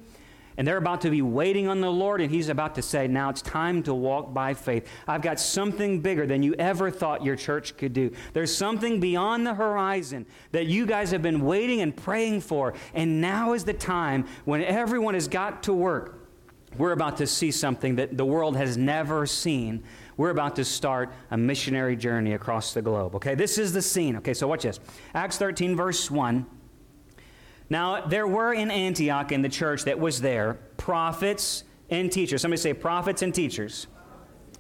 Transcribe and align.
and 0.57 0.67
they're 0.67 0.77
about 0.77 1.01
to 1.03 1.11
be 1.11 1.23
waiting 1.23 1.69
on 1.69 1.81
the 1.81 1.91
Lord, 1.91 2.21
and 2.21 2.31
He's 2.31 2.49
about 2.49 2.75
to 2.77 2.83
say, 2.83 3.07
Now 3.07 3.31
it's 3.31 3.43
time 3.43 3.83
to 3.85 3.95
walk 3.95 4.33
by 4.33 4.55
faith. 4.55 4.89
I've 5.07 5.23
got 5.23 5.41
something 5.41 6.01
bigger 6.01 6.27
than 6.27 6.43
you 6.43 6.55
ever 6.55 6.91
thought 6.91 7.25
your 7.25 7.37
church 7.37 7.77
could 7.77 7.93
do. 7.93 8.13
There's 8.33 8.55
something 8.55 9.01
beyond 9.01 9.47
the 9.47 9.55
horizon 9.55 10.27
that 10.53 10.67
you 10.67 10.87
guys 10.87 11.11
have 11.11 11.23
been 11.23 11.41
waiting 11.41 11.81
and 11.81 11.97
praying 11.97 12.43
for, 12.43 12.75
and 12.95 13.21
now 13.21 13.53
is 13.53 13.65
the 13.65 13.73
time 13.73 14.27
when 14.45 14.63
everyone 14.63 15.15
has 15.15 15.29
got 15.29 15.63
to 15.65 15.73
work. 15.73 16.19
We're 16.79 16.93
about 16.93 17.19
to 17.19 17.27
see 17.27 17.51
something 17.51 17.97
that 17.97 18.17
the 18.17 18.25
world 18.25 18.57
has 18.57 18.77
never 18.77 19.27
seen. 19.27 19.85
We're 20.17 20.31
about 20.31 20.57
to 20.57 20.65
start 20.65 21.13
a 21.31 21.37
missionary 21.37 21.97
journey 21.97 22.33
across 22.33 22.73
the 22.73 22.83
globe. 22.83 23.15
Okay, 23.17 23.35
this 23.35 23.59
is 23.59 23.73
the 23.73 23.83
scene. 23.83 24.17
Okay, 24.17 24.35
so 24.35 24.49
watch 24.49 24.63
this 24.63 24.81
Acts 25.15 25.37
13, 25.37 25.77
verse 25.77 26.11
1. 26.11 26.47
Now, 27.73 28.03
there 28.03 28.27
were 28.27 28.53
in 28.53 28.71
Antioch 28.71 29.33
in 29.33 29.41
the 29.41 29.49
church 29.49 29.85
that 29.85 29.99
was 29.99 30.21
there 30.21 30.59
prophets 30.77 31.65
and 31.89 32.13
teachers. 32.13 32.43
Somebody 32.43 32.61
say 32.61 32.75
prophets 32.75 33.23
and 33.23 33.35
teachers. 33.35 33.87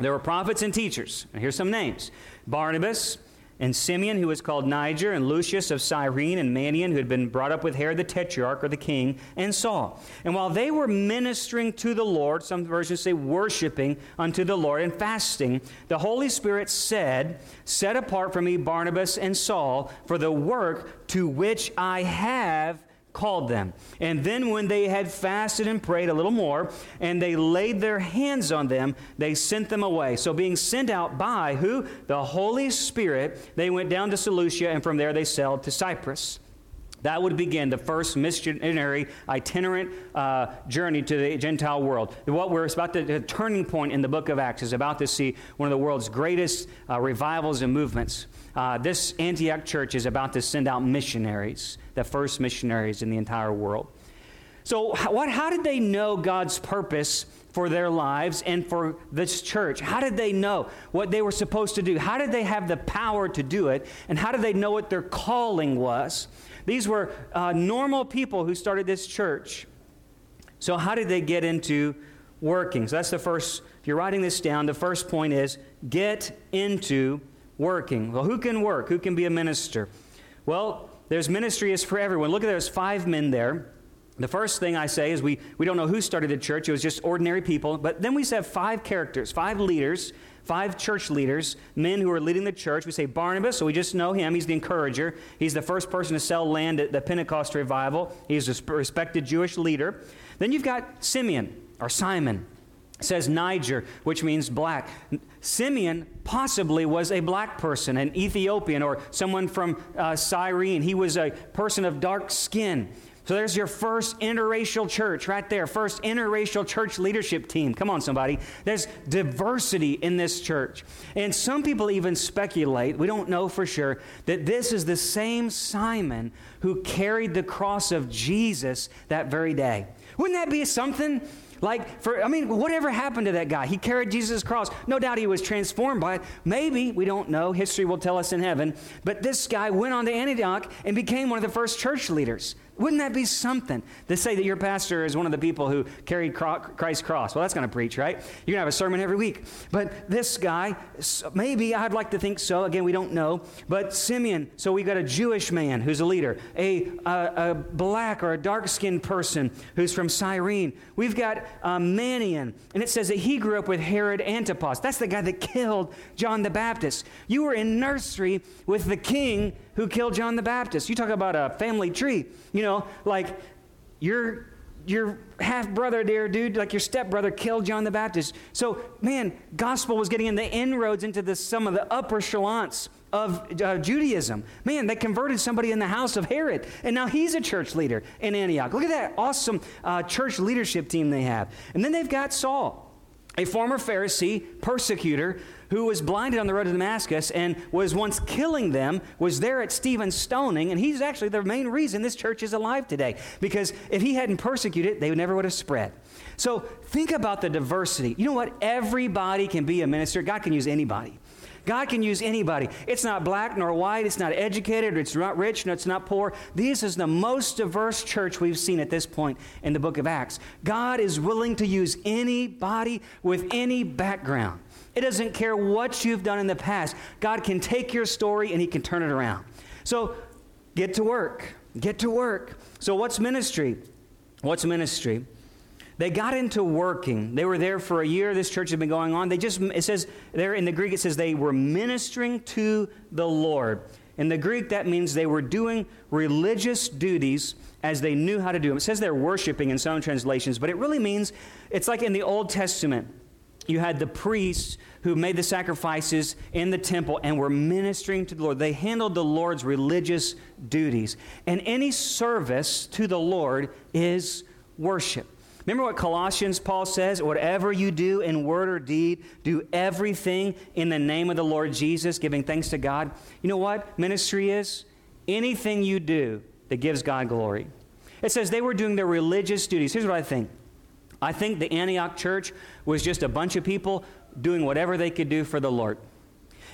There 0.00 0.12
were 0.12 0.18
prophets 0.18 0.62
and 0.62 0.72
teachers. 0.72 1.26
And 1.34 1.42
here's 1.42 1.54
some 1.54 1.70
names 1.70 2.10
Barnabas 2.46 3.18
and 3.60 3.76
Simeon, 3.76 4.16
who 4.16 4.28
was 4.28 4.40
called 4.40 4.66
Niger, 4.66 5.12
and 5.12 5.28
Lucius 5.28 5.70
of 5.70 5.82
Cyrene, 5.82 6.38
and 6.38 6.56
Manaen, 6.56 6.88
who 6.88 6.96
had 6.96 7.08
been 7.10 7.28
brought 7.28 7.52
up 7.52 7.62
with 7.62 7.74
Herod 7.74 7.98
the 7.98 8.04
Tetrarch 8.04 8.64
or 8.64 8.68
the 8.68 8.78
king, 8.78 9.18
and 9.36 9.54
Saul. 9.54 10.02
And 10.24 10.34
while 10.34 10.48
they 10.48 10.70
were 10.70 10.88
ministering 10.88 11.74
to 11.74 11.92
the 11.92 12.02
Lord, 12.02 12.42
some 12.42 12.64
versions 12.64 13.00
say 13.00 13.12
worshiping 13.12 13.98
unto 14.18 14.42
the 14.42 14.56
Lord 14.56 14.80
and 14.80 14.92
fasting, 14.92 15.60
the 15.88 15.98
Holy 15.98 16.30
Spirit 16.30 16.70
said, 16.70 17.40
Set 17.66 17.94
apart 17.94 18.32
for 18.32 18.40
me 18.40 18.56
Barnabas 18.56 19.18
and 19.18 19.36
Saul 19.36 19.92
for 20.06 20.16
the 20.16 20.32
work 20.32 21.06
to 21.08 21.28
which 21.28 21.72
I 21.76 22.04
have 22.04 22.82
called 23.12 23.48
them. 23.48 23.72
And 24.00 24.24
then, 24.24 24.50
when 24.50 24.68
they 24.68 24.88
had 24.88 25.10
fasted 25.10 25.66
and 25.66 25.82
prayed 25.82 26.08
a 26.08 26.14
little 26.14 26.30
more, 26.30 26.70
and 27.00 27.20
they 27.20 27.36
laid 27.36 27.80
their 27.80 27.98
hands 27.98 28.52
on 28.52 28.68
them, 28.68 28.96
they 29.18 29.34
sent 29.34 29.68
them 29.68 29.82
away. 29.82 30.16
So, 30.16 30.32
being 30.32 30.56
sent 30.56 30.90
out 30.90 31.18
by 31.18 31.54
who? 31.54 31.86
The 32.06 32.24
Holy 32.24 32.70
Spirit, 32.70 33.50
they 33.56 33.70
went 33.70 33.90
down 33.90 34.10
to 34.10 34.16
Seleucia, 34.16 34.70
and 34.70 34.82
from 34.82 34.96
there 34.96 35.12
they 35.12 35.24
sailed 35.24 35.62
to 35.64 35.70
Cyprus. 35.70 36.38
That 37.02 37.20
would 37.20 37.36
begin 37.36 37.68
the 37.68 37.78
first 37.78 38.16
missionary 38.16 39.08
itinerant 39.28 39.92
uh, 40.14 40.46
journey 40.68 41.02
to 41.02 41.16
the 41.16 41.36
Gentile 41.36 41.82
world. 41.82 42.14
What 42.26 42.50
we're 42.50 42.66
about 42.66 42.92
to, 42.92 43.02
the 43.02 43.20
turning 43.20 43.64
point 43.64 43.92
in 43.92 44.02
the 44.02 44.08
book 44.08 44.28
of 44.28 44.38
Acts 44.38 44.62
is 44.62 44.72
about 44.72 44.98
to 45.00 45.06
see 45.06 45.34
one 45.56 45.66
of 45.66 45.70
the 45.70 45.84
world's 45.84 46.08
greatest 46.08 46.68
uh, 46.88 47.00
revivals 47.00 47.62
and 47.62 47.72
movements. 47.72 48.26
Uh, 48.54 48.78
this 48.78 49.14
Antioch 49.18 49.64
church 49.64 49.94
is 49.94 50.06
about 50.06 50.32
to 50.34 50.42
send 50.42 50.68
out 50.68 50.80
missionaries, 50.80 51.78
the 51.94 52.04
first 52.04 52.40
missionaries 52.40 53.02
in 53.02 53.10
the 53.10 53.16
entire 53.16 53.52
world. 53.52 53.88
So, 54.64 54.94
what, 55.10 55.28
how 55.28 55.50
did 55.50 55.64
they 55.64 55.80
know 55.80 56.16
God's 56.16 56.58
purpose 56.58 57.26
for 57.52 57.68
their 57.68 57.90
lives 57.90 58.42
and 58.42 58.66
for 58.66 58.96
this 59.10 59.42
church? 59.42 59.80
How 59.80 60.00
did 60.00 60.16
they 60.16 60.32
know 60.32 60.68
what 60.92 61.10
they 61.10 61.20
were 61.20 61.32
supposed 61.32 61.74
to 61.76 61.82
do? 61.82 61.98
How 61.98 62.18
did 62.18 62.30
they 62.30 62.44
have 62.44 62.68
the 62.68 62.76
power 62.76 63.28
to 63.28 63.42
do 63.42 63.68
it? 63.68 63.86
And 64.08 64.18
how 64.18 64.32
did 64.32 64.42
they 64.42 64.52
know 64.52 64.70
what 64.70 64.88
their 64.88 65.02
calling 65.02 65.76
was? 65.76 66.28
These 66.64 66.86
were 66.86 67.10
uh, 67.32 67.52
normal 67.52 68.04
people 68.04 68.44
who 68.44 68.54
started 68.54 68.86
this 68.86 69.06
church. 69.06 69.66
So, 70.60 70.76
how 70.76 70.94
did 70.94 71.08
they 71.08 71.20
get 71.20 71.42
into 71.42 71.96
working? 72.40 72.86
So, 72.86 72.96
that's 72.96 73.10
the 73.10 73.18
first, 73.18 73.62
if 73.80 73.88
you're 73.88 73.96
writing 73.96 74.22
this 74.22 74.40
down, 74.40 74.66
the 74.66 74.74
first 74.74 75.08
point 75.08 75.32
is 75.32 75.58
get 75.88 76.38
into 76.52 77.20
working. 77.62 78.12
Well, 78.12 78.24
who 78.24 78.36
can 78.36 78.60
work? 78.60 78.90
Who 78.90 78.98
can 78.98 79.14
be 79.14 79.24
a 79.24 79.30
minister? 79.30 79.88
Well, 80.44 80.90
there's 81.08 81.30
ministry 81.30 81.72
is 81.72 81.82
for 81.82 81.98
everyone. 81.98 82.30
Look 82.30 82.44
at 82.44 82.46
there's 82.46 82.68
five 82.68 83.06
men 83.06 83.30
there. 83.30 83.72
The 84.18 84.28
first 84.28 84.60
thing 84.60 84.76
I 84.76 84.86
say 84.86 85.12
is 85.12 85.22
we, 85.22 85.38
we 85.56 85.64
don't 85.64 85.78
know 85.78 85.86
who 85.86 86.02
started 86.02 86.28
the 86.28 86.36
church. 86.36 86.68
It 86.68 86.72
was 86.72 86.82
just 86.82 87.00
ordinary 87.02 87.40
people. 87.40 87.78
But 87.78 88.02
then 88.02 88.12
we 88.12 88.26
have 88.26 88.46
five 88.46 88.84
characters, 88.84 89.32
five 89.32 89.58
leaders 89.58 90.12
five 90.44 90.76
church 90.76 91.10
leaders, 91.10 91.56
men 91.76 92.00
who 92.00 92.10
are 92.10 92.20
leading 92.20 92.44
the 92.44 92.52
church. 92.52 92.86
We 92.86 92.92
say 92.92 93.06
Barnabas, 93.06 93.56
so 93.56 93.66
we 93.66 93.72
just 93.72 93.94
know 93.94 94.12
him. 94.12 94.34
He's 94.34 94.46
the 94.46 94.52
encourager. 94.52 95.14
He's 95.38 95.54
the 95.54 95.62
first 95.62 95.90
person 95.90 96.14
to 96.14 96.20
sell 96.20 96.48
land 96.48 96.80
at 96.80 96.92
the 96.92 97.00
Pentecost 97.00 97.54
revival. 97.54 98.16
He's 98.28 98.48
a 98.48 98.72
respected 98.72 99.24
Jewish 99.24 99.56
leader. 99.56 100.02
Then 100.38 100.52
you've 100.52 100.62
got 100.62 101.04
Simeon, 101.04 101.56
or 101.80 101.88
Simon. 101.88 102.46
Says 103.04 103.28
Niger, 103.28 103.84
which 104.04 104.22
means 104.22 104.48
black. 104.48 104.88
Simeon 105.40 106.06
possibly 106.24 106.86
was 106.86 107.10
a 107.10 107.20
black 107.20 107.58
person, 107.58 107.96
an 107.96 108.16
Ethiopian, 108.16 108.82
or 108.82 108.98
someone 109.10 109.48
from 109.48 109.82
uh, 109.96 110.16
Cyrene. 110.16 110.82
He 110.82 110.94
was 110.94 111.16
a 111.16 111.30
person 111.52 111.84
of 111.84 112.00
dark 112.00 112.30
skin. 112.30 112.88
So 113.24 113.34
there's 113.34 113.56
your 113.56 113.68
first 113.68 114.18
interracial 114.18 114.88
church 114.88 115.28
right 115.28 115.48
there. 115.48 115.68
First 115.68 116.02
interracial 116.02 116.66
church 116.66 116.98
leadership 116.98 117.46
team. 117.46 117.72
Come 117.72 117.88
on, 117.88 118.00
somebody. 118.00 118.40
There's 118.64 118.88
diversity 119.08 119.92
in 119.92 120.16
this 120.16 120.40
church. 120.40 120.84
And 121.14 121.32
some 121.32 121.62
people 121.62 121.90
even 121.90 122.16
speculate, 122.16 122.98
we 122.98 123.06
don't 123.06 123.28
know 123.28 123.48
for 123.48 123.64
sure, 123.64 124.00
that 124.26 124.44
this 124.44 124.72
is 124.72 124.84
the 124.84 124.96
same 124.96 125.50
Simon 125.50 126.32
who 126.60 126.82
carried 126.82 127.32
the 127.32 127.44
cross 127.44 127.92
of 127.92 128.10
Jesus 128.10 128.88
that 129.06 129.28
very 129.28 129.54
day. 129.54 129.86
Wouldn't 130.16 130.38
that 130.38 130.50
be 130.50 130.64
something? 130.64 131.20
Like, 131.62 132.02
for, 132.02 132.22
I 132.22 132.28
mean, 132.28 132.48
whatever 132.48 132.90
happened 132.90 133.26
to 133.26 133.32
that 133.32 133.48
guy? 133.48 133.66
He 133.66 133.78
carried 133.78 134.10
Jesus' 134.10 134.42
cross. 134.42 134.68
No 134.88 134.98
doubt 134.98 135.16
he 135.16 135.28
was 135.28 135.40
transformed 135.40 136.00
by 136.00 136.16
it. 136.16 136.22
Maybe, 136.44 136.90
we 136.90 137.04
don't 137.04 137.30
know. 137.30 137.52
History 137.52 137.84
will 137.84 137.98
tell 137.98 138.18
us 138.18 138.32
in 138.32 138.40
heaven. 138.40 138.74
But 139.04 139.22
this 139.22 139.46
guy 139.46 139.70
went 139.70 139.94
on 139.94 140.04
to 140.06 140.12
Antioch 140.12 140.70
and 140.84 140.96
became 140.96 141.30
one 141.30 141.38
of 141.38 141.42
the 141.42 141.48
first 141.48 141.78
church 141.78 142.10
leaders. 142.10 142.56
Wouldn't 142.78 143.00
that 143.00 143.12
be 143.12 143.26
something 143.26 143.82
to 144.08 144.16
say 144.16 144.34
that 144.34 144.44
your 144.44 144.56
pastor 144.56 145.04
is 145.04 145.16
one 145.16 145.26
of 145.26 145.32
the 145.32 145.38
people 145.38 145.68
who 145.68 145.84
carried 146.06 146.34
Christ's 146.34 147.02
cross? 147.02 147.34
Well, 147.34 147.42
that's 147.42 147.52
going 147.52 147.68
to 147.68 147.72
preach, 147.72 147.98
right? 147.98 148.16
You're 148.16 148.54
going 148.54 148.56
to 148.56 148.58
have 148.60 148.68
a 148.68 148.72
sermon 148.72 149.00
every 149.00 149.16
week. 149.16 149.44
But 149.70 150.08
this 150.08 150.38
guy, 150.38 150.76
maybe 151.34 151.74
I'd 151.74 151.92
like 151.92 152.10
to 152.12 152.18
think 152.18 152.38
so. 152.38 152.64
Again, 152.64 152.82
we 152.82 152.92
don't 152.92 153.12
know. 153.12 153.42
But 153.68 153.94
Simeon, 153.94 154.50
so 154.56 154.72
we 154.72 154.82
got 154.82 154.96
a 154.96 155.02
Jewish 155.02 155.52
man 155.52 155.82
who's 155.82 156.00
a 156.00 156.06
leader, 156.06 156.38
a, 156.56 156.90
a, 157.04 157.50
a 157.50 157.54
black 157.54 158.22
or 158.22 158.32
a 158.32 158.38
dark 158.38 158.68
skinned 158.68 159.02
person 159.02 159.50
who's 159.76 159.92
from 159.92 160.08
Cyrene. 160.08 160.72
We've 160.96 161.14
got 161.14 161.44
um, 161.62 161.96
Manaen, 161.96 162.54
and 162.74 162.82
it 162.82 162.88
says 162.88 163.08
that 163.08 163.18
he 163.18 163.36
grew 163.36 163.58
up 163.58 163.68
with 163.68 163.80
Herod 163.80 164.22
Antipas. 164.22 164.80
That's 164.80 164.98
the 164.98 165.06
guy 165.06 165.20
that 165.20 165.40
killed 165.40 165.94
John 166.16 166.42
the 166.42 166.50
Baptist. 166.50 167.06
You 167.28 167.44
were 167.44 167.52
in 167.54 167.78
nursery 167.78 168.42
with 168.66 168.86
the 168.86 168.96
king 168.96 169.52
who 169.74 169.88
killed 169.88 170.14
John 170.14 170.36
the 170.36 170.42
Baptist. 170.42 170.88
You 170.88 170.94
talk 170.94 171.08
about 171.08 171.34
a 171.34 171.50
family 171.58 171.90
tree. 171.90 172.26
You 172.52 172.61
know, 172.62 172.86
like 173.04 173.38
your 174.00 174.46
your 174.86 175.18
half 175.40 175.68
brother 175.70 176.02
there, 176.04 176.28
dude, 176.28 176.56
like 176.56 176.72
your 176.72 176.80
step 176.80 177.10
brother 177.10 177.30
killed 177.30 177.64
John 177.64 177.84
the 177.84 177.90
Baptist. 177.90 178.34
So, 178.52 178.80
man, 179.00 179.32
gospel 179.56 179.96
was 179.96 180.08
getting 180.08 180.26
in 180.26 180.34
the 180.34 180.44
inroads 180.44 181.04
into 181.04 181.22
the, 181.22 181.36
some 181.36 181.66
of 181.66 181.74
the 181.74 181.92
upper 181.92 182.18
echelons 182.18 182.88
of 183.12 183.60
uh, 183.60 183.78
Judaism. 183.78 184.42
Man, 184.64 184.86
they 184.86 184.96
converted 184.96 185.38
somebody 185.38 185.70
in 185.70 185.78
the 185.78 185.86
house 185.86 186.16
of 186.16 186.24
Herod, 186.26 186.66
and 186.82 186.94
now 186.94 187.06
he's 187.06 187.34
a 187.34 187.40
church 187.40 187.74
leader 187.74 188.02
in 188.20 188.34
Antioch. 188.34 188.72
Look 188.72 188.84
at 188.84 188.88
that 188.88 189.14
awesome 189.18 189.60
uh, 189.84 190.02
church 190.02 190.38
leadership 190.38 190.88
team 190.88 191.10
they 191.10 191.22
have. 191.22 191.52
And 191.74 191.84
then 191.84 191.92
they've 191.92 192.08
got 192.08 192.32
Saul, 192.32 192.90
a 193.36 193.44
former 193.44 193.78
Pharisee, 193.78 194.60
persecutor, 194.60 195.40
who 195.72 195.86
was 195.86 196.02
blinded 196.02 196.38
on 196.38 196.46
the 196.46 196.52
road 196.52 196.64
to 196.64 196.70
Damascus 196.70 197.30
and 197.30 197.56
was 197.72 197.94
once 197.94 198.20
killing 198.20 198.72
them, 198.72 199.00
was 199.18 199.40
there 199.40 199.62
at 199.62 199.72
Stephen's 199.72 200.14
stoning, 200.14 200.70
and 200.70 200.78
he's 200.78 201.00
actually 201.00 201.30
the 201.30 201.42
main 201.42 201.66
reason 201.66 202.02
this 202.02 202.14
church 202.14 202.42
is 202.42 202.52
alive 202.52 202.86
today. 202.86 203.16
Because 203.40 203.72
if 203.90 204.02
he 204.02 204.12
hadn't 204.12 204.36
persecuted, 204.36 205.00
they 205.00 205.14
never 205.14 205.34
would 205.34 205.46
have 205.46 205.54
spread. 205.54 205.92
So 206.36 206.60
think 206.60 207.10
about 207.10 207.40
the 207.40 207.48
diversity. 207.48 208.14
You 208.18 208.26
know 208.26 208.34
what? 208.34 208.52
Everybody 208.60 209.48
can 209.48 209.64
be 209.64 209.80
a 209.80 209.86
minister. 209.86 210.20
God 210.20 210.42
can 210.42 210.52
use 210.52 210.66
anybody. 210.66 211.18
God 211.64 211.88
can 211.88 212.02
use 212.02 212.22
anybody. 212.22 212.68
It's 212.86 213.04
not 213.04 213.24
black 213.24 213.56
nor 213.56 213.72
white. 213.72 214.06
It's 214.06 214.18
not 214.18 214.32
educated. 214.32 214.96
It's 214.96 215.14
not 215.14 215.36
rich. 215.36 215.64
No, 215.66 215.72
it's 215.72 215.86
not 215.86 216.06
poor. 216.06 216.32
This 216.54 216.82
is 216.82 216.96
the 216.96 217.06
most 217.06 217.56
diverse 217.56 218.02
church 218.02 218.40
we've 218.40 218.58
seen 218.58 218.80
at 218.80 218.90
this 218.90 219.06
point 219.06 219.38
in 219.62 219.72
the 219.72 219.78
book 219.78 219.98
of 219.98 220.06
Acts. 220.06 220.40
God 220.64 221.00
is 221.00 221.20
willing 221.20 221.56
to 221.56 221.66
use 221.66 221.96
anybody 222.04 223.02
with 223.22 223.46
any 223.52 223.84
background. 223.84 224.60
It 224.94 225.02
doesn't 225.02 225.32
care 225.34 225.56
what 225.56 226.04
you've 226.04 226.22
done 226.22 226.38
in 226.38 226.46
the 226.46 226.56
past. 226.56 226.96
God 227.20 227.44
can 227.44 227.60
take 227.60 227.94
your 227.94 228.06
story 228.06 228.52
and 228.52 228.60
He 228.60 228.66
can 228.66 228.82
turn 228.82 229.02
it 229.02 229.10
around. 229.10 229.44
So 229.84 230.16
get 230.74 230.94
to 230.94 231.04
work. 231.04 231.54
Get 231.78 231.98
to 232.00 232.10
work. 232.10 232.58
So, 232.80 232.94
what's 232.94 233.18
ministry? 233.18 233.78
What's 234.42 234.64
ministry? 234.64 235.24
They 236.02 236.10
got 236.10 236.34
into 236.34 236.64
working. 236.64 237.36
They 237.36 237.44
were 237.44 237.58
there 237.58 237.78
for 237.78 238.02
a 238.02 238.04
year. 238.04 238.34
This 238.34 238.50
church 238.50 238.70
had 238.70 238.80
been 238.80 238.88
going 238.88 239.14
on. 239.14 239.28
They 239.28 239.38
just, 239.38 239.60
it 239.60 239.84
says 239.84 240.08
there 240.32 240.54
in 240.54 240.64
the 240.64 240.72
Greek, 240.72 240.92
it 240.92 240.98
says 240.98 241.16
they 241.16 241.34
were 241.34 241.52
ministering 241.52 242.40
to 242.40 242.88
the 243.12 243.24
Lord. 243.24 243.82
In 244.18 244.28
the 244.28 244.36
Greek, 244.36 244.70
that 244.70 244.88
means 244.88 245.14
they 245.14 245.26
were 245.26 245.40
doing 245.40 245.86
religious 246.10 246.88
duties 246.88 247.54
as 247.84 248.00
they 248.00 248.16
knew 248.16 248.40
how 248.40 248.50
to 248.50 248.58
do 248.58 248.68
them. 248.68 248.78
It 248.78 248.80
says 248.80 248.98
they're 248.98 249.14
worshiping 249.14 249.70
in 249.70 249.78
some 249.78 250.00
translations, 250.00 250.58
but 250.58 250.70
it 250.70 250.76
really 250.76 250.98
means 250.98 251.32
it's 251.70 251.86
like 251.86 252.02
in 252.02 252.12
the 252.12 252.22
Old 252.22 252.50
Testament 252.50 253.06
you 253.68 253.78
had 253.78 254.00
the 254.00 254.08
priests 254.08 254.78
who 255.02 255.14
made 255.14 255.36
the 255.36 255.44
sacrifices 255.44 256.34
in 256.52 256.70
the 256.70 256.78
temple 256.78 257.20
and 257.22 257.38
were 257.38 257.48
ministering 257.48 258.26
to 258.26 258.34
the 258.34 258.42
Lord. 258.42 258.58
They 258.58 258.72
handled 258.72 259.14
the 259.14 259.22
Lord's 259.22 259.64
religious 259.64 260.34
duties. 260.68 261.16
And 261.46 261.62
any 261.64 261.92
service 261.92 262.86
to 262.88 263.06
the 263.06 263.20
Lord 263.20 263.68
is 263.94 264.42
worship. 264.76 265.28
Remember 265.66 265.84
what 265.84 265.96
Colossians 265.96 266.58
Paul 266.58 266.86
says? 266.86 267.22
Whatever 267.22 267.72
you 267.72 267.90
do 267.90 268.20
in 268.20 268.44
word 268.44 268.68
or 268.68 268.78
deed, 268.78 269.24
do 269.44 269.66
everything 269.72 270.54
in 270.74 270.88
the 270.88 270.98
name 270.98 271.30
of 271.30 271.36
the 271.36 271.44
Lord 271.44 271.72
Jesus, 271.72 272.18
giving 272.18 272.42
thanks 272.42 272.68
to 272.70 272.78
God. 272.78 273.10
You 273.42 273.48
know 273.48 273.56
what 273.56 273.98
ministry 273.98 274.50
is? 274.50 274.84
Anything 275.28 275.82
you 275.82 276.00
do 276.00 276.42
that 276.68 276.78
gives 276.78 277.02
God 277.02 277.28
glory. 277.28 277.68
It 278.22 278.32
says 278.32 278.50
they 278.50 278.60
were 278.60 278.74
doing 278.74 278.96
their 278.96 279.06
religious 279.06 279.66
duties. 279.66 279.92
Here's 279.92 280.06
what 280.06 280.14
I 280.14 280.22
think 280.22 280.50
I 281.20 281.32
think 281.32 281.60
the 281.60 281.72
Antioch 281.72 282.16
church 282.16 282.52
was 282.84 283.02
just 283.02 283.22
a 283.22 283.28
bunch 283.28 283.54
of 283.54 283.62
people 283.62 284.04
doing 284.40 284.64
whatever 284.64 284.96
they 284.96 285.10
could 285.10 285.28
do 285.28 285.44
for 285.44 285.60
the 285.60 285.70
Lord. 285.70 285.98